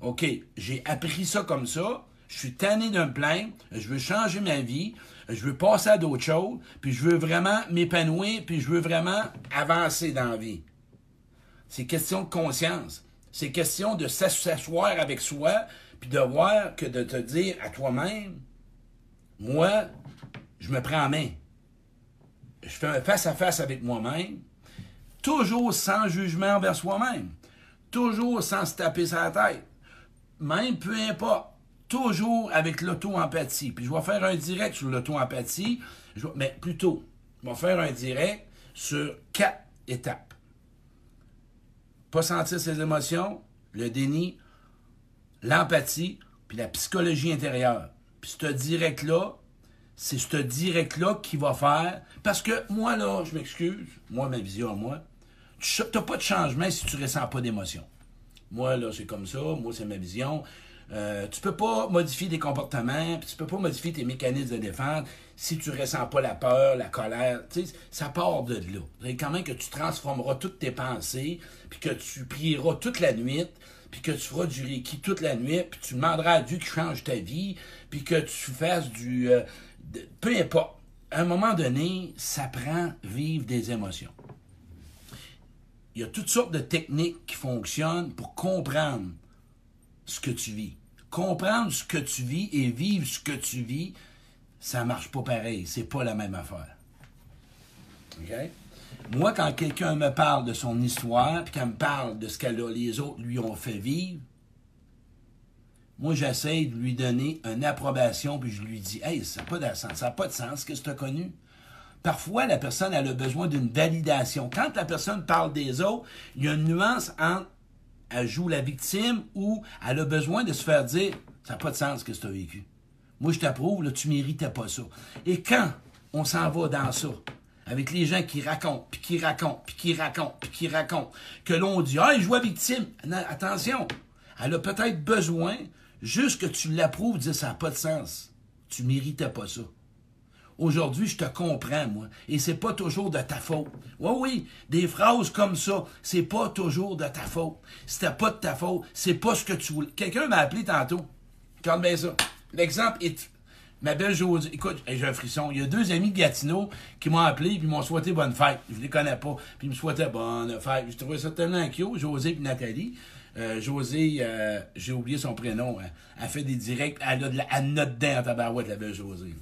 OK, 0.00 0.24
j'ai 0.56 0.82
appris 0.86 1.26
ça 1.26 1.42
comme 1.42 1.66
ça, 1.66 2.06
je 2.28 2.38
suis 2.38 2.54
tanné 2.54 2.90
d'un 2.90 3.08
plein, 3.08 3.50
je 3.70 3.86
veux 3.88 3.98
changer 3.98 4.40
ma 4.40 4.60
vie, 4.60 4.94
je 5.28 5.44
veux 5.44 5.56
passer 5.56 5.90
à 5.90 5.98
d'autres 5.98 6.22
choses, 6.22 6.58
puis 6.80 6.92
je 6.92 7.02
veux 7.02 7.18
vraiment 7.18 7.60
m'épanouir, 7.70 8.42
puis 8.46 8.60
je 8.60 8.68
veux 8.68 8.80
vraiment 8.80 9.22
avancer 9.54 10.12
dans 10.12 10.30
la 10.30 10.36
vie. 10.36 10.62
C'est 11.68 11.86
question 11.86 12.22
de 12.22 12.28
conscience. 12.28 13.04
C'est 13.30 13.52
question 13.52 13.94
de 13.94 14.08
s'asseoir 14.08 14.98
avec 14.98 15.20
soi, 15.20 15.66
puis 16.00 16.08
de 16.08 16.18
voir 16.18 16.74
que 16.76 16.86
de 16.86 17.02
te 17.02 17.16
dire 17.16 17.56
à 17.62 17.68
toi-même, 17.68 18.40
moi, 19.38 19.86
je 20.60 20.70
me 20.70 20.80
prends 20.80 21.04
en 21.04 21.08
main. 21.10 21.28
Je 22.62 22.70
fais 22.70 22.86
un 22.86 23.00
face-à-face 23.02 23.60
avec 23.60 23.82
moi-même, 23.82 24.38
toujours 25.22 25.74
sans 25.74 26.08
jugement 26.08 26.56
envers 26.56 26.74
soi-même, 26.74 27.30
toujours 27.90 28.42
sans 28.42 28.64
se 28.64 28.76
taper 28.76 29.06
sa 29.06 29.30
tête 29.30 29.64
même 30.40 30.78
peu 30.78 30.94
importe, 30.94 31.50
toujours 31.88 32.50
avec 32.52 32.80
l'auto-empathie. 32.80 33.72
Puis 33.72 33.84
je 33.84 33.92
vais 33.92 34.00
faire 34.00 34.24
un 34.24 34.36
direct 34.36 34.76
sur 34.76 34.88
l'auto-empathie, 34.88 35.80
mais 36.34 36.56
plutôt, 36.60 37.04
je 37.42 37.48
vais 37.48 37.54
faire 37.54 37.80
un 37.80 37.90
direct 37.90 38.46
sur 38.74 39.14
quatre 39.32 39.64
étapes. 39.86 40.34
Pas 42.10 42.22
sentir 42.22 42.58
ses 42.58 42.80
émotions, 42.80 43.42
le 43.72 43.90
déni, 43.90 44.38
l'empathie, 45.42 46.18
puis 46.48 46.56
la 46.56 46.68
psychologie 46.68 47.32
intérieure. 47.32 47.90
Puis 48.20 48.36
ce 48.38 48.46
direct-là, 48.46 49.36
c'est 49.96 50.18
ce 50.18 50.36
direct-là 50.36 51.20
qui 51.22 51.36
va 51.36 51.54
faire. 51.54 52.02
Parce 52.22 52.42
que 52.42 52.64
moi, 52.72 52.96
là, 52.96 53.22
je 53.24 53.34
m'excuse, 53.34 53.86
moi, 54.10 54.28
ma 54.28 54.38
vision 54.38 54.72
à 54.72 54.74
moi, 54.74 55.02
tu 55.60 55.82
n'as 55.94 56.02
pas 56.02 56.16
de 56.16 56.22
changement 56.22 56.70
si 56.70 56.86
tu 56.86 56.96
ne 56.96 57.02
ressens 57.02 57.26
pas 57.26 57.40
d'émotion. 57.40 57.84
Moi, 58.50 58.76
là, 58.76 58.90
c'est 58.92 59.06
comme 59.06 59.26
ça. 59.26 59.38
Moi, 59.38 59.72
c'est 59.72 59.84
ma 59.84 59.96
vision. 59.96 60.42
Euh, 60.92 61.28
tu 61.28 61.40
peux 61.40 61.54
pas 61.54 61.88
modifier 61.88 62.28
des 62.28 62.40
comportements, 62.40 63.16
puis 63.18 63.28
tu 63.28 63.36
peux 63.36 63.46
pas 63.46 63.58
modifier 63.58 63.92
tes 63.92 64.04
mécanismes 64.04 64.56
de 64.56 64.60
défense 64.60 65.06
si 65.36 65.56
tu 65.56 65.70
ressens 65.70 66.06
pas 66.06 66.20
la 66.20 66.34
peur, 66.34 66.76
la 66.76 66.86
colère. 66.86 67.42
Ça 67.90 68.08
part 68.08 68.42
de 68.42 68.56
là. 68.56 68.80
C'est 69.02 69.16
quand 69.16 69.30
même 69.30 69.44
que 69.44 69.52
tu 69.52 69.70
transformeras 69.70 70.34
toutes 70.34 70.58
tes 70.58 70.72
pensées, 70.72 71.38
puis 71.68 71.78
que 71.78 71.90
tu 71.90 72.24
prieras 72.24 72.74
toute 72.74 72.98
la 72.98 73.12
nuit, 73.12 73.46
puis 73.90 74.00
que 74.00 74.12
tu 74.12 74.18
feras 74.18 74.46
du 74.46 74.64
Reiki 74.64 74.98
toute 74.98 75.20
la 75.20 75.36
nuit, 75.36 75.62
puis 75.70 75.80
tu 75.80 75.94
demanderas 75.94 76.34
à 76.34 76.42
Dieu 76.42 76.58
qu'il 76.58 76.66
change 76.66 77.04
ta 77.04 77.14
vie, 77.14 77.56
puis 77.88 78.02
que 78.02 78.16
tu 78.16 78.50
fasses 78.50 78.90
du... 78.90 79.30
Euh, 79.30 79.42
peu 80.20 80.36
importe. 80.36 80.76
À 81.12 81.22
un 81.22 81.24
moment 81.24 81.54
donné, 81.54 82.14
ça 82.16 82.44
prend 82.44 82.92
vivre 83.02 83.44
des 83.44 83.72
émotions 83.72 84.10
il 85.94 86.02
y 86.02 86.04
a 86.04 86.06
toutes 86.06 86.28
sortes 86.28 86.52
de 86.52 86.60
techniques 86.60 87.26
qui 87.26 87.34
fonctionnent 87.34 88.12
pour 88.12 88.34
comprendre 88.34 89.10
ce 90.06 90.20
que 90.20 90.30
tu 90.30 90.52
vis. 90.52 90.74
Comprendre 91.10 91.72
ce 91.72 91.84
que 91.84 91.98
tu 91.98 92.22
vis 92.22 92.48
et 92.52 92.70
vivre 92.70 93.06
ce 93.06 93.18
que 93.18 93.32
tu 93.32 93.62
vis, 93.62 93.94
ça 94.60 94.84
marche 94.84 95.10
pas 95.10 95.22
pareil. 95.22 95.66
C'est 95.66 95.84
pas 95.84 96.04
la 96.04 96.14
même 96.14 96.34
affaire. 96.34 96.76
Moi, 99.12 99.32
quand 99.32 99.52
quelqu'un 99.52 99.96
me 99.96 100.10
parle 100.10 100.44
de 100.44 100.52
son 100.52 100.80
histoire, 100.80 101.42
puis 101.44 101.54
qu'elle 101.54 101.68
me 101.68 101.74
parle 101.74 102.18
de 102.18 102.28
ce 102.28 102.38
que 102.38 102.46
les 102.46 103.00
autres 103.00 103.20
lui 103.20 103.38
ont 103.38 103.56
fait 103.56 103.78
vivre, 103.78 104.20
moi, 105.98 106.14
j'essaie 106.14 106.64
de 106.64 106.76
lui 106.76 106.94
donner 106.94 107.42
une 107.44 107.64
approbation, 107.64 108.38
puis 108.38 108.50
je 108.50 108.62
lui 108.62 108.80
dis 108.80 109.00
Hey, 109.02 109.24
ça 109.24 109.40
n'a 109.40 109.46
pas 109.46 109.58
de 109.58 109.74
sens, 109.74 109.94
ça 109.94 110.06
n'a 110.06 110.10
pas 110.12 110.28
de 110.28 110.32
sens, 110.32 110.60
ce 110.60 110.64
que 110.64 110.72
tu 110.72 110.88
as 110.88 110.94
connu. 110.94 111.32
Parfois, 112.02 112.46
la 112.46 112.56
personne 112.56 112.94
elle 112.94 113.08
a 113.08 113.12
besoin 113.14 113.46
d'une 113.46 113.68
validation. 113.68 114.48
Quand 114.52 114.74
la 114.74 114.84
personne 114.84 115.26
parle 115.26 115.52
des 115.52 115.80
autres, 115.80 116.08
il 116.36 116.44
y 116.44 116.48
a 116.48 116.54
une 116.54 116.64
nuance 116.64 117.12
entre 117.18 117.48
elle 118.10 118.26
joue 118.26 118.48
la 118.48 118.60
victime 118.60 119.22
ou 119.34 119.62
elle 119.86 120.00
a 120.00 120.04
besoin 120.04 120.44
de 120.44 120.52
se 120.52 120.64
faire 120.64 120.84
dire 120.84 121.14
ça 121.44 121.54
n'a 121.54 121.58
pas 121.58 121.70
de 121.70 121.76
sens 121.76 122.04
que 122.04 122.12
tu 122.12 122.26
as 122.26 122.30
vécu. 122.30 122.64
Moi, 123.20 123.32
je 123.32 123.38
t'approuve, 123.38 123.82
là, 123.82 123.90
tu 123.92 124.08
méritais 124.08 124.50
pas 124.50 124.68
ça. 124.68 124.82
Et 125.26 125.42
quand 125.42 125.72
on 126.12 126.24
s'en 126.24 126.50
va 126.50 126.68
dans 126.68 126.90
ça, 126.90 127.08
avec 127.66 127.92
les 127.92 128.06
gens 128.06 128.22
qui 128.22 128.40
racontent, 128.40 128.88
puis 128.90 129.00
qui 129.00 129.18
racontent, 129.18 129.62
puis 129.64 129.76
qui 129.76 129.94
racontent, 129.94 130.36
puis 130.40 130.50
qui 130.50 130.68
racontent, 130.68 131.12
que 131.44 131.54
l'on 131.54 131.80
dit 131.82 131.98
Ah, 131.98 132.14
il 132.16 132.22
joue 132.22 132.34
la 132.34 132.40
victime. 132.40 132.86
attention, 133.28 133.86
elle 134.42 134.54
a 134.54 134.58
peut-être 134.58 135.04
besoin 135.04 135.56
juste 136.02 136.40
que 136.40 136.46
tu 136.46 136.70
l'approuves, 136.70 137.18
dire 137.18 137.34
ça 137.34 137.48
n'a 137.48 137.54
pas 137.54 137.70
de 137.70 137.76
sens. 137.76 138.32
Tu 138.68 138.82
méritais 138.82 139.28
pas 139.28 139.46
ça. 139.46 139.62
Aujourd'hui, 140.60 141.06
je 141.06 141.16
te 141.16 141.24
comprends, 141.24 141.88
moi. 141.88 142.08
Et 142.28 142.38
c'est 142.38 142.54
pas 142.54 142.74
toujours 142.74 143.08
de 143.08 143.18
ta 143.18 143.36
faute. 143.36 143.68
Oui, 143.98 144.12
oui, 144.18 144.46
des 144.68 144.86
phrases 144.86 145.30
comme 145.30 145.56
ça, 145.56 145.84
c'est 146.02 146.22
pas 146.22 146.50
toujours 146.50 146.98
de 146.98 147.04
ta 147.04 147.22
faute. 147.22 147.56
C'était 147.86 148.12
pas 148.12 148.30
de 148.30 148.36
ta 148.36 148.54
faute, 148.54 148.82
c'est 148.92 149.14
pas 149.14 149.34
ce 149.34 149.42
que 149.42 149.54
tu 149.54 149.72
voulais. 149.72 149.88
Quelqu'un 149.96 150.28
m'a 150.28 150.36
appelé 150.36 150.62
tantôt. 150.62 151.00
Regarde 151.60 151.80
bien 151.80 151.96
ça. 151.96 152.14
L'exemple 152.52 153.02
est. 153.02 153.30
Ma 153.80 153.94
belle 153.94 154.14
Josée, 154.14 154.50
écoute, 154.52 154.82
j'ai 154.86 155.06
un 155.06 155.14
frisson. 155.14 155.50
Il 155.50 155.60
y 155.60 155.62
a 155.62 155.66
deux 155.66 155.90
amis 155.92 156.10
de 156.10 156.18
Gatineau 156.18 156.68
qui 157.00 157.08
m'ont 157.08 157.20
appelé 157.20 157.58
puis 157.58 157.66
m'ont 157.66 157.80
souhaité 157.80 158.12
bonne 158.12 158.34
fête. 158.34 158.58
Je 158.70 158.78
les 158.78 158.90
connais 158.90 159.16
pas. 159.16 159.36
Puis 159.58 159.68
ils 159.68 159.70
me 159.70 159.74
souhaitaient 159.74 160.10
bonne 160.10 160.60
fête. 160.60 160.84
Je 160.90 160.96
trouvais 160.98 161.16
ça 161.16 161.30
tellement 161.30 161.66
cute, 161.70 161.96
José 161.96 162.32
et 162.32 162.42
Nathalie. 162.42 162.98
Euh, 163.38 163.58
José, 163.62 164.18
euh, 164.20 164.60
j'ai 164.76 164.92
oublié 164.92 165.16
son 165.16 165.32
prénom. 165.32 165.78
Hein. 165.80 165.88
Elle 166.20 166.28
fait 166.28 166.42
des 166.42 166.56
directs. 166.56 166.98
Elle 167.00 167.24
a 167.24 167.28
de 167.30 167.38
la 167.38 167.60
note 167.62 167.98
dedans 167.98 168.18
en 168.18 168.22
tabarouette, 168.22 168.68
la 168.68 168.76
belle 168.76 168.92
Josée. 168.92 169.34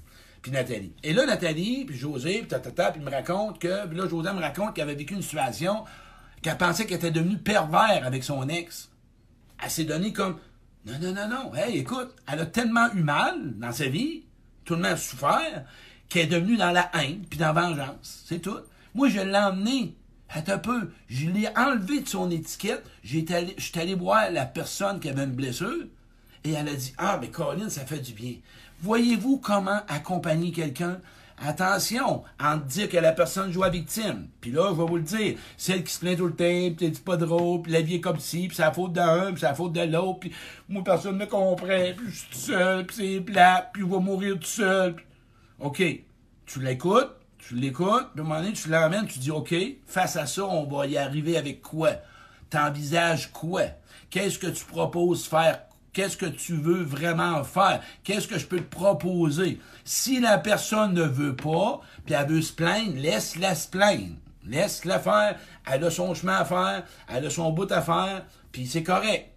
Puis 0.42 0.52
Nathalie. 0.52 0.92
Et 1.02 1.12
là, 1.12 1.26
Nathalie, 1.26 1.84
puis 1.84 1.96
José, 1.96 2.38
puis 2.38 2.48
tata, 2.48 2.92
puis 2.92 3.00
me 3.00 3.10
raconte 3.10 3.58
que... 3.58 3.86
Puis 3.86 3.96
là, 3.96 4.08
José 4.08 4.32
me 4.32 4.40
raconte 4.40 4.74
qu'elle 4.74 4.84
avait 4.84 4.94
vécu 4.94 5.14
une 5.14 5.22
situation 5.22 5.84
qu'elle 6.42 6.56
pensait 6.56 6.86
qu'elle 6.86 6.98
était 6.98 7.10
devenue 7.10 7.38
pervers 7.38 8.02
avec 8.04 8.22
son 8.22 8.48
ex. 8.48 8.90
Elle 9.62 9.70
s'est 9.70 9.84
donnée 9.84 10.12
comme... 10.12 10.38
Non, 10.86 10.94
non, 11.00 11.12
non, 11.12 11.28
non. 11.28 11.54
Hey, 11.54 11.78
écoute, 11.78 12.14
elle 12.30 12.40
a 12.40 12.46
tellement 12.46 12.92
eu 12.94 13.02
mal 13.02 13.58
dans 13.58 13.72
sa 13.72 13.88
vie 13.88 14.24
tout 14.68 14.74
le 14.74 14.82
monde 14.82 14.92
a 14.92 14.96
souffert, 14.98 15.64
qui 16.10 16.18
est 16.18 16.26
devenu 16.26 16.58
dans 16.58 16.70
la 16.70 16.90
haine, 16.94 17.24
puis 17.28 17.38
dans 17.38 17.54
la 17.54 17.68
vengeance. 17.68 18.22
C'est 18.26 18.40
tout. 18.40 18.58
Moi, 18.94 19.08
je 19.08 19.20
l'ai 19.20 19.38
emmené. 19.38 19.96
un 20.30 20.58
peu. 20.58 20.90
Je 21.08 21.26
l'ai 21.30 21.48
enlevé 21.56 22.00
de 22.00 22.08
son 22.08 22.30
étiquette. 22.30 22.84
J'ai 23.02 23.24
allé, 23.34 23.54
je 23.56 23.64
suis 23.64 23.80
allé 23.80 23.94
voir 23.94 24.30
la 24.30 24.44
personne 24.44 25.00
qui 25.00 25.08
avait 25.08 25.24
une 25.24 25.32
blessure. 25.32 25.86
Et 26.44 26.52
elle 26.52 26.68
a 26.68 26.74
dit 26.74 26.92
Ah, 26.98 27.18
mais 27.18 27.30
Colin, 27.30 27.70
ça 27.70 27.86
fait 27.86 28.00
du 28.00 28.12
bien. 28.12 28.34
Voyez-vous 28.80 29.38
comment 29.38 29.80
accompagner 29.88 30.52
quelqu'un? 30.52 31.00
Attention, 31.40 32.24
en 32.40 32.56
dire 32.56 32.88
que 32.88 32.96
la 32.96 33.12
personne 33.12 33.52
joue 33.52 33.62
à 33.62 33.70
victime. 33.70 34.28
Puis 34.40 34.50
là, 34.50 34.70
je 34.70 34.80
vais 34.80 34.86
vous 34.86 34.96
le 34.96 35.02
dire, 35.02 35.36
celle 35.56 35.84
qui 35.84 35.92
se 35.92 36.00
plaint 36.00 36.16
tout 36.16 36.26
le 36.26 36.34
temps, 36.34 36.76
puis 36.76 36.92
c'est 36.92 37.04
pas 37.04 37.16
drôle, 37.16 37.62
puis 37.62 37.72
la 37.72 37.80
vie 37.80 37.96
est 37.96 38.00
comme 38.00 38.18
ci, 38.18 38.48
puis 38.48 38.56
c'est 38.56 38.62
la 38.62 38.72
faute 38.72 38.92
d'un, 38.92 39.32
puis 39.32 39.40
c'est 39.40 39.46
la 39.46 39.54
faute 39.54 39.72
de 39.72 39.82
l'autre, 39.82 40.20
puis 40.20 40.32
moi, 40.68 40.82
personne 40.82 41.16
ne 41.16 41.24
comprend, 41.26 41.92
puis 41.96 42.06
je 42.08 42.16
suis 42.18 42.28
tout 42.28 42.38
seul, 42.38 42.86
puis 42.86 42.96
c'est 42.96 43.20
plat, 43.20 43.70
puis 43.72 43.82
je 43.82 43.86
vais 43.86 44.00
mourir 44.00 44.34
tout 44.34 44.46
seul. 44.46 44.96
OK, 45.60 45.82
tu 46.46 46.60
l'écoutes, 46.60 47.12
tu 47.38 47.54
l'écoutes, 47.54 48.08
puis 48.14 48.20
à 48.20 48.24
un 48.24 48.28
moment 48.28 48.40
donné, 48.40 48.52
tu 48.52 48.68
l'emmènes, 48.68 49.06
tu 49.06 49.20
dis, 49.20 49.30
OK, 49.30 49.54
face 49.86 50.16
à 50.16 50.26
ça, 50.26 50.44
on 50.44 50.64
va 50.64 50.86
y 50.86 50.96
arriver 50.96 51.36
avec 51.36 51.62
quoi? 51.62 51.90
T'envisages 52.50 53.30
quoi? 53.30 53.62
Qu'est-ce 54.10 54.38
que 54.38 54.48
tu 54.48 54.64
proposes 54.64 55.26
faire 55.26 55.67
Qu'est-ce 55.98 56.16
que 56.16 56.26
tu 56.26 56.54
veux 56.54 56.84
vraiment 56.84 57.42
faire? 57.42 57.82
Qu'est-ce 58.04 58.28
que 58.28 58.38
je 58.38 58.46
peux 58.46 58.60
te 58.60 58.70
proposer? 58.70 59.58
Si 59.84 60.20
la 60.20 60.38
personne 60.38 60.94
ne 60.94 61.02
veut 61.02 61.34
pas, 61.34 61.80
puis 62.06 62.14
elle 62.14 62.28
veut 62.28 62.40
se 62.40 62.52
plaindre, 62.52 62.94
laisse-la 62.94 63.56
se 63.56 63.66
plaindre. 63.66 64.14
Laisse-la 64.46 65.00
faire. 65.00 65.36
Elle 65.68 65.82
a 65.82 65.90
son 65.90 66.14
chemin 66.14 66.36
à 66.36 66.44
faire, 66.44 66.84
elle 67.08 67.26
a 67.26 67.30
son 67.30 67.50
bout 67.50 67.72
à 67.72 67.82
faire, 67.82 68.24
puis 68.52 68.68
c'est 68.68 68.84
correct. 68.84 69.32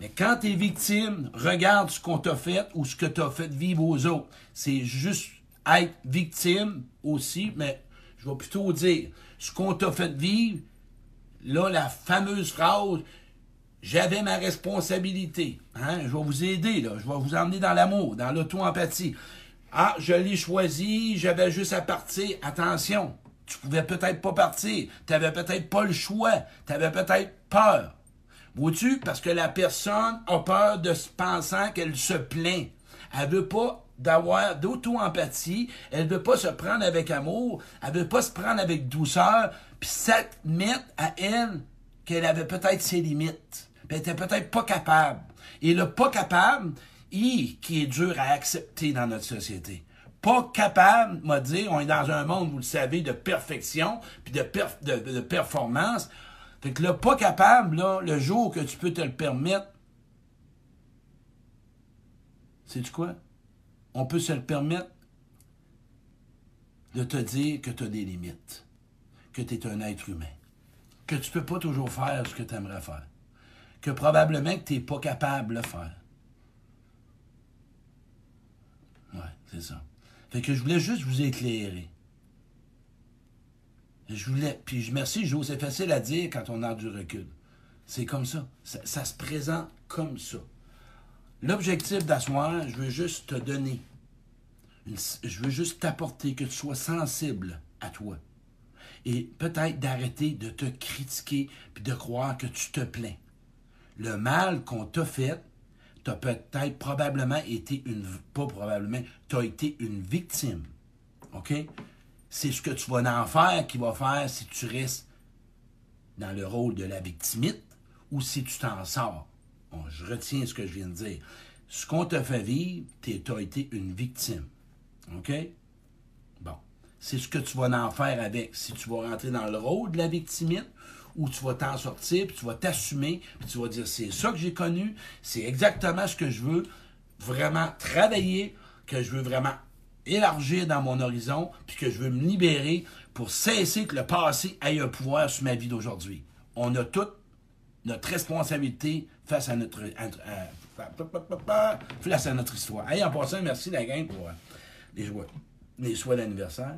Mais 0.00 0.08
quand 0.08 0.38
tu 0.40 0.52
es 0.52 0.54
victime, 0.54 1.28
regarde 1.34 1.90
ce 1.90 2.00
qu'on 2.00 2.16
t'a 2.16 2.36
fait 2.36 2.66
ou 2.72 2.86
ce 2.86 2.96
que 2.96 3.04
tu 3.04 3.20
as 3.20 3.30
fait 3.30 3.52
vivre 3.52 3.84
aux 3.84 4.06
autres. 4.06 4.28
C'est 4.54 4.86
juste 4.86 5.30
être 5.70 5.92
victime 6.06 6.84
aussi, 7.02 7.52
mais 7.54 7.82
je 8.16 8.30
vais 8.30 8.36
plutôt 8.36 8.72
dire 8.72 9.10
ce 9.38 9.52
qu'on 9.52 9.74
t'a 9.74 9.92
fait 9.92 10.16
vivre. 10.16 10.62
Là, 11.44 11.68
la 11.68 11.90
fameuse 11.90 12.50
phrase 12.50 13.00
j'avais 13.82 14.22
ma 14.22 14.36
responsabilité. 14.36 15.60
Hein? 15.74 16.00
Je 16.02 16.08
vais 16.08 16.22
vous 16.22 16.44
aider. 16.44 16.82
Je 16.82 17.08
vais 17.08 17.18
vous 17.18 17.34
emmener 17.34 17.58
dans 17.58 17.74
l'amour, 17.74 18.16
dans 18.16 18.32
l'auto-empathie. 18.32 19.14
Ah, 19.72 19.94
je 19.98 20.14
l'ai 20.14 20.36
choisi, 20.36 21.18
j'avais 21.18 21.50
juste 21.50 21.72
à 21.72 21.82
partir. 21.82 22.36
Attention, 22.42 23.14
tu 23.46 23.58
pouvais 23.58 23.82
peut-être 23.82 24.20
pas 24.20 24.32
partir. 24.32 24.88
Tu 25.06 25.12
n'avais 25.12 25.32
peut-être 25.32 25.68
pas 25.68 25.84
le 25.84 25.92
choix. 25.92 26.42
Tu 26.66 26.72
avais 26.72 26.90
peut-être 26.90 27.32
peur. 27.48 27.94
Vois-tu? 28.54 28.98
Parce 28.98 29.20
que 29.20 29.30
la 29.30 29.48
personne 29.48 30.20
a 30.26 30.38
peur 30.40 30.78
de 30.78 30.94
se 30.94 31.08
pensant 31.08 31.70
qu'elle 31.72 31.96
se 31.96 32.14
plaint. 32.14 32.68
Elle 33.18 33.28
veut 33.28 33.46
pas 33.46 33.84
d'avoir 33.98 34.56
d'auto-empathie. 34.56 35.70
Elle 35.90 36.08
veut 36.08 36.22
pas 36.22 36.36
se 36.36 36.48
prendre 36.48 36.84
avec 36.84 37.10
amour. 37.10 37.62
Elle 37.82 37.92
veut 37.92 38.08
pas 38.08 38.22
se 38.22 38.32
prendre 38.32 38.60
avec 38.60 38.88
douceur. 38.88 39.52
Puis 39.78 39.88
s'admettre 39.88 40.84
à 40.96 41.12
elle 41.18 41.60
qu'elle 42.04 42.24
avait 42.24 42.46
peut-être 42.46 42.82
ses 42.82 43.00
limites 43.00 43.67
elle 43.88 43.98
était 43.98 44.14
peut-être 44.14 44.50
pas 44.50 44.64
capable. 44.64 45.20
Et 45.62 45.74
le 45.74 45.90
pas 45.90 46.10
capable, 46.10 46.72
il, 47.10 47.58
qui 47.60 47.82
est 47.82 47.86
dur 47.86 48.14
à 48.18 48.32
accepter 48.32 48.92
dans 48.92 49.06
notre 49.06 49.24
société. 49.24 49.84
Pas 50.20 50.50
capable, 50.52 51.20
m'a 51.24 51.40
dit, 51.40 51.66
on 51.70 51.80
est 51.80 51.86
dans 51.86 52.10
un 52.10 52.24
monde, 52.24 52.50
vous 52.50 52.58
le 52.58 52.62
savez, 52.62 53.00
de 53.02 53.12
perfection, 53.12 54.00
puis 54.24 54.32
de, 54.32 54.44
de, 54.82 55.20
performance. 55.20 56.10
Fait 56.60 56.72
que 56.72 56.82
le 56.82 56.96
pas 56.96 57.16
capable, 57.16 57.76
là, 57.76 58.00
le 58.00 58.18
jour 58.18 58.52
que 58.52 58.60
tu 58.60 58.76
peux 58.76 58.92
te 58.92 59.00
le 59.00 59.12
permettre, 59.12 59.68
c'est 62.66 62.82
tu 62.82 62.90
quoi? 62.90 63.14
On 63.94 64.06
peut 64.06 64.18
se 64.18 64.32
le 64.32 64.42
permettre 64.42 64.90
de 66.94 67.04
te 67.04 67.16
dire 67.16 67.62
que 67.62 67.70
tu 67.70 67.84
as 67.84 67.88
des 67.88 68.04
limites, 68.04 68.66
que 69.32 69.40
tu 69.40 69.54
es 69.54 69.66
un 69.66 69.80
être 69.80 70.08
humain, 70.08 70.26
que 71.06 71.14
tu 71.14 71.30
peux 71.30 71.44
pas 71.44 71.58
toujours 71.58 71.90
faire 71.90 72.26
ce 72.26 72.34
que 72.34 72.42
tu 72.42 72.54
aimerais 72.54 72.80
faire 72.80 73.06
que 73.80 73.90
probablement 73.90 74.56
que 74.56 74.64
tu 74.64 74.74
n'es 74.74 74.80
pas 74.80 74.98
capable 74.98 75.56
de 75.56 75.66
faire. 75.66 75.96
Ouais, 79.14 79.20
c'est 79.50 79.62
ça. 79.62 79.82
Fait 80.30 80.42
que 80.42 80.54
je 80.54 80.62
voulais 80.62 80.80
juste 80.80 81.02
vous 81.02 81.22
éclairer. 81.22 81.88
Je 84.08 84.30
voulais. 84.30 84.60
Puis 84.64 84.82
je 84.82 84.92
merci, 84.92 85.26
Jo, 85.26 85.42
c'est 85.42 85.60
facile 85.60 85.92
à 85.92 86.00
dire 86.00 86.30
quand 86.30 86.50
on 86.50 86.62
a 86.62 86.74
du 86.74 86.88
recul. 86.88 87.26
C'est 87.86 88.04
comme 88.04 88.26
ça. 88.26 88.46
ça. 88.64 89.04
se 89.04 89.14
présente 89.14 89.68
comme 89.86 90.18
ça. 90.18 90.38
L'objectif 91.40 92.04
d'asseoir, 92.04 92.68
je 92.68 92.76
veux 92.76 92.90
juste 92.90 93.28
te 93.28 93.34
donner. 93.36 93.80
je 94.86 95.42
veux 95.42 95.50
juste 95.50 95.80
t'apporter 95.80 96.34
que 96.34 96.44
tu 96.44 96.50
sois 96.50 96.74
sensible 96.74 97.60
à 97.80 97.90
toi. 97.90 98.18
Et 99.04 99.22
peut-être 99.38 99.78
d'arrêter 99.78 100.32
de 100.32 100.50
te 100.50 100.66
critiquer 100.66 101.48
puis 101.72 101.84
de 101.84 101.94
croire 101.94 102.36
que 102.36 102.46
tu 102.46 102.70
te 102.72 102.80
plains 102.80 103.16
le 103.98 104.16
mal 104.16 104.64
qu'on 104.64 104.84
t'a 104.86 105.04
fait, 105.04 105.42
t'as 106.04 106.14
peut-être 106.14 106.78
probablement 106.78 107.42
été 107.46 107.82
une, 107.84 108.06
pas 108.32 108.46
probablement, 108.46 109.02
t'as 109.28 109.42
été 109.42 109.76
une 109.80 110.00
victime. 110.00 110.62
OK? 111.34 111.52
C'est 112.30 112.52
ce 112.52 112.62
que 112.62 112.70
tu 112.70 112.90
vas 112.90 113.20
en 113.20 113.26
faire 113.26 113.66
qui 113.66 113.78
va 113.78 113.92
faire 113.92 114.28
si 114.28 114.46
tu 114.46 114.66
restes 114.66 115.08
dans 116.18 116.32
le 116.32 116.46
rôle 116.46 116.74
de 116.74 116.84
la 116.84 117.00
victimite 117.00 117.62
ou 118.10 118.20
si 118.20 118.44
tu 118.44 118.58
t'en 118.58 118.84
sors. 118.84 119.26
je 119.88 120.06
retiens 120.06 120.46
ce 120.46 120.54
que 120.54 120.66
je 120.66 120.72
viens 120.72 120.88
de 120.88 120.94
dire. 120.94 121.18
Ce 121.68 121.86
qu'on 121.86 122.06
t'a 122.06 122.22
fait 122.22 122.42
vivre, 122.42 122.86
t'as 123.02 123.38
été 123.38 123.68
une 123.72 123.92
victime. 123.92 124.46
OK? 125.16 125.32
Bon. 126.40 126.56
C'est 126.98 127.18
ce 127.18 127.28
que 127.28 127.38
tu 127.38 127.56
vas 127.56 127.70
en 127.84 127.90
faire 127.90 128.22
avec. 128.22 128.54
Si 128.54 128.72
tu 128.72 128.88
vas 128.88 129.08
rentrer 129.08 129.30
dans 129.30 129.46
le 129.46 129.58
rôle 129.58 129.90
de 129.90 129.98
la 129.98 130.08
victimite 130.08 130.68
où 131.18 131.28
tu 131.28 131.44
vas 131.44 131.54
t'en 131.54 131.76
sortir, 131.76 132.26
puis 132.28 132.36
tu 132.36 132.46
vas 132.46 132.54
t'assumer, 132.54 133.20
puis 133.40 133.48
tu 133.48 133.58
vas 133.58 133.68
dire 133.68 133.86
c'est 133.86 134.12
ça 134.12 134.30
que 134.30 134.38
j'ai 134.38 134.54
connu, 134.54 134.94
c'est 135.20 135.42
exactement 135.42 136.06
ce 136.06 136.16
que 136.16 136.30
je 136.30 136.42
veux 136.42 136.62
vraiment 137.18 137.68
travailler, 137.78 138.56
que 138.86 139.02
je 139.02 139.10
veux 139.10 139.20
vraiment 139.20 139.52
élargir 140.06 140.66
dans 140.66 140.80
mon 140.80 141.00
horizon, 141.00 141.50
puis 141.66 141.76
que 141.76 141.90
je 141.90 141.98
veux 141.98 142.10
me 142.10 142.20
libérer 142.20 142.84
pour 143.12 143.30
cesser 143.30 143.84
que 143.84 143.96
le 143.96 144.06
passé 144.06 144.58
ait 144.64 144.78
un 144.78 144.86
pouvoir 144.86 145.28
sur 145.28 145.42
ma 145.42 145.56
vie 145.56 145.66
d'aujourd'hui. 145.66 146.22
On 146.54 146.74
a 146.76 146.84
toute 146.84 147.12
notre 147.84 148.08
responsabilité 148.08 149.08
face 149.24 149.48
à 149.48 149.56
notre, 149.56 149.82
histoire. 152.54 152.86
En 152.86 153.10
passant, 153.10 153.42
merci 153.42 153.70
la 153.70 153.84
gang 153.84 154.06
pour 154.06 154.28
euh, 154.28 154.32
les, 154.94 155.04
joies, 155.04 155.26
les 155.80 155.96
souhaits 155.96 156.18
d'anniversaire. 156.18 156.76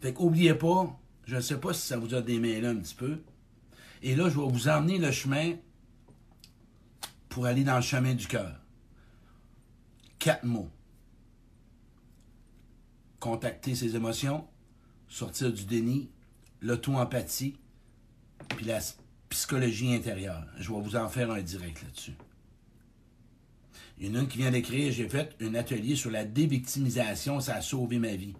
Fait 0.00 0.12
qu'oubliez 0.12 0.54
pas, 0.54 0.96
je 1.28 1.36
ne 1.36 1.40
sais 1.42 1.60
pas 1.60 1.74
si 1.74 1.86
ça 1.86 1.98
vous 1.98 2.14
a 2.14 2.22
démêlé 2.22 2.66
un 2.66 2.76
petit 2.76 2.94
peu. 2.94 3.20
Et 4.00 4.16
là, 4.16 4.30
je 4.30 4.40
vais 4.40 4.48
vous 4.48 4.68
emmener 4.68 4.96
le 4.96 5.12
chemin 5.12 5.56
pour 7.28 7.44
aller 7.44 7.64
dans 7.64 7.76
le 7.76 7.82
chemin 7.82 8.14
du 8.14 8.26
cœur. 8.26 8.58
Quatre 10.18 10.44
mots. 10.44 10.70
Contacter 13.20 13.74
ses 13.74 13.94
émotions, 13.94 14.48
sortir 15.06 15.52
du 15.52 15.66
déni, 15.66 16.08
l'auto-empathie, 16.62 17.58
puis 18.56 18.64
la 18.64 18.78
psychologie 19.28 19.92
intérieure. 19.92 20.46
Je 20.56 20.72
vais 20.72 20.80
vous 20.80 20.96
en 20.96 21.10
faire 21.10 21.30
un 21.30 21.42
direct 21.42 21.82
là-dessus. 21.82 22.14
Il 23.98 24.06
y 24.06 24.10
en 24.10 24.14
a 24.14 24.20
une 24.20 24.28
qui 24.28 24.38
vient 24.38 24.50
d'écrire, 24.50 24.92
j'ai 24.92 25.10
fait 25.10 25.36
un 25.42 25.54
atelier 25.54 25.94
sur 25.94 26.10
la 26.10 26.24
dévictimisation, 26.24 27.38
ça 27.40 27.56
a 27.56 27.60
sauvé 27.60 27.98
ma 27.98 28.16
vie. 28.16 28.34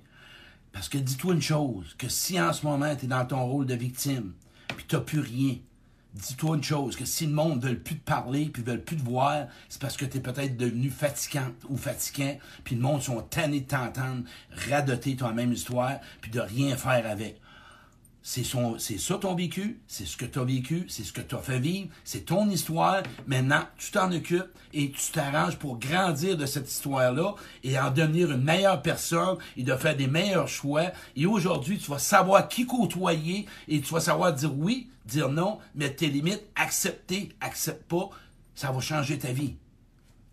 Parce 0.79 0.88
que 0.88 0.99
dis-toi 0.99 1.35
une 1.35 1.43
chose, 1.43 1.97
que 1.99 2.09
si 2.09 2.41
en 2.41 2.53
ce 2.53 2.64
moment 2.64 2.95
tu 2.95 3.07
es 3.07 3.09
dans 3.09 3.27
ton 3.27 3.45
rôle 3.45 3.67
de 3.67 3.75
victime, 3.75 4.33
puis 4.77 4.87
tu 4.87 4.95
n'as 4.95 5.01
plus 5.01 5.19
rien, 5.19 5.57
dis-toi 6.14 6.55
une 6.55 6.62
chose, 6.62 6.95
que 6.95 7.05
si 7.05 7.27
le 7.27 7.33
monde 7.33 7.64
ne 7.64 7.71
veut 7.71 7.79
plus 7.81 7.99
te 7.99 8.05
parler, 8.05 8.45
puis 8.45 8.62
ne 8.62 8.71
veut 8.71 8.81
plus 8.81 8.97
te 8.97 9.03
voir, 9.03 9.49
c'est 9.69 9.81
parce 9.81 9.97
que 9.97 10.05
tu 10.05 10.19
es 10.19 10.21
peut-être 10.21 10.57
devenu 10.57 10.88
fatigante 10.91 11.57
ou 11.69 11.77
fatigant, 11.77 12.38
puis 12.62 12.77
le 12.77 12.83
monde 12.83 13.03
sont 13.03 13.21
tannés 13.23 13.62
de 13.62 13.67
t'entendre 13.67 14.23
radoter 14.71 15.17
toi 15.17 15.33
même 15.33 15.53
histoire, 15.53 15.99
puis 16.21 16.31
de 16.31 16.38
rien 16.38 16.77
faire 16.77 17.11
avec. 17.11 17.41
C'est 18.31 18.99
ça 18.99 19.14
ton 19.17 19.35
vécu, 19.35 19.81
c'est 19.87 20.05
ce 20.05 20.19
que 20.19 20.27
tu 20.27 20.38
as 20.38 20.45
vécu, 20.45 20.85
c'est 20.91 21.03
ce 21.03 21.14
que 21.14 21.23
tu 21.23 21.35
as 21.35 21.38
fait 21.38 21.59
vivre, 21.59 21.88
c'est 22.05 22.27
ton 22.27 22.47
histoire. 22.51 23.03
Maintenant, 23.27 23.62
tu 23.79 23.91
t'en 23.91 24.12
occupes 24.12 24.51
et 24.75 24.91
tu 24.91 25.12
t'arranges 25.12 25.57
pour 25.57 25.79
grandir 25.79 26.37
de 26.37 26.45
cette 26.45 26.71
histoire-là 26.71 27.37
et 27.64 27.79
en 27.79 27.91
devenir 27.91 28.31
une 28.31 28.43
meilleure 28.43 28.83
personne 28.83 29.38
et 29.57 29.62
de 29.62 29.75
faire 29.77 29.97
des 29.97 30.09
meilleurs 30.09 30.47
choix. 30.47 30.93
Et 31.17 31.25
aujourd'hui, 31.25 31.79
tu 31.79 31.91
vas 31.91 31.99
savoir 31.99 32.49
qui 32.49 32.67
côtoyer 32.67 33.47
et 33.67 33.81
tu 33.81 33.95
vas 33.95 34.01
savoir 34.01 34.35
dire 34.35 34.55
oui, 34.55 34.91
dire 35.07 35.31
non, 35.31 35.59
mettre 35.75 35.97
tes 35.97 36.09
limites, 36.09 36.45
accepter, 36.55 37.31
accepte 37.41 37.85
pas. 37.85 38.11
Ça 38.55 38.71
va 38.71 38.81
changer 38.81 39.19
ta 39.19 39.33
vie. 39.33 39.57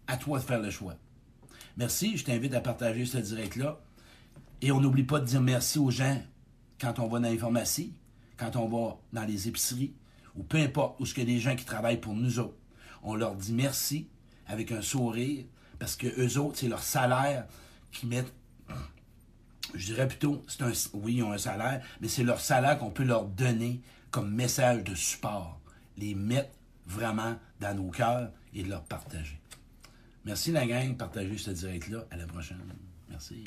À 0.07 0.17
toi 0.17 0.39
de 0.39 0.43
faire 0.43 0.59
le 0.59 0.69
choix. 0.69 0.95
Merci, 1.77 2.17
je 2.17 2.25
t'invite 2.25 2.55
à 2.55 2.59
partager 2.59 3.05
ce 3.05 3.19
direct-là. 3.19 3.79
Et 4.61 4.73
on 4.73 4.81
n'oublie 4.81 5.03
pas 5.03 5.21
de 5.21 5.25
dire 5.25 5.41
merci 5.41 5.79
aux 5.79 5.91
gens 5.91 6.21
quand 6.85 6.99
on 6.99 7.07
va 7.07 7.19
dans 7.19 7.29
les 7.29 7.37
pharmacies, 7.37 7.93
quand 8.37 8.55
on 8.57 8.67
va 8.67 8.97
dans 9.11 9.25
les 9.25 9.47
épiceries, 9.47 9.93
ou 10.35 10.43
peu 10.43 10.57
importe 10.57 10.99
où 10.99 11.05
ce 11.05 11.15
que 11.15 11.21
des 11.21 11.39
gens 11.39 11.55
qui 11.55 11.65
travaillent 11.65 11.99
pour 11.99 12.13
nous 12.13 12.37
autres. 12.37 12.57
On 13.01 13.15
leur 13.15 13.33
dit 13.35 13.53
merci 13.53 14.07
avec 14.45 14.71
un 14.71 14.83
sourire, 14.83 15.45
parce 15.79 15.95
que 15.95 16.07
eux 16.21 16.39
autres, 16.39 16.59
c'est 16.59 16.67
leur 16.67 16.83
salaire 16.83 17.47
qui 17.91 18.05
mettent. 18.05 18.31
Je 19.73 19.85
dirais 19.85 20.07
plutôt, 20.07 20.45
c'est 20.47 20.61
un, 20.61 20.71
oui, 20.93 21.15
ils 21.15 21.23
ont 21.23 21.31
un 21.31 21.39
salaire, 21.39 21.83
mais 22.01 22.07
c'est 22.07 22.23
leur 22.23 22.39
salaire 22.39 22.77
qu'on 22.77 22.91
peut 22.91 23.03
leur 23.03 23.25
donner 23.25 23.81
comme 24.11 24.31
message 24.31 24.83
de 24.83 24.93
support. 24.93 25.59
Les 25.97 26.13
mettre 26.13 26.51
vraiment 26.85 27.35
dans 27.59 27.75
nos 27.75 27.89
cœurs 27.89 28.29
et 28.53 28.61
de 28.61 28.69
leur 28.69 28.83
partager. 28.83 29.39
Merci 30.23 30.51
la 30.51 30.67
gang, 30.67 30.95
partagez 30.95 31.37
ce 31.37 31.49
direct-là. 31.49 32.05
À 32.11 32.17
la 32.17 32.27
prochaine. 32.27 32.59
Merci. 33.09 33.43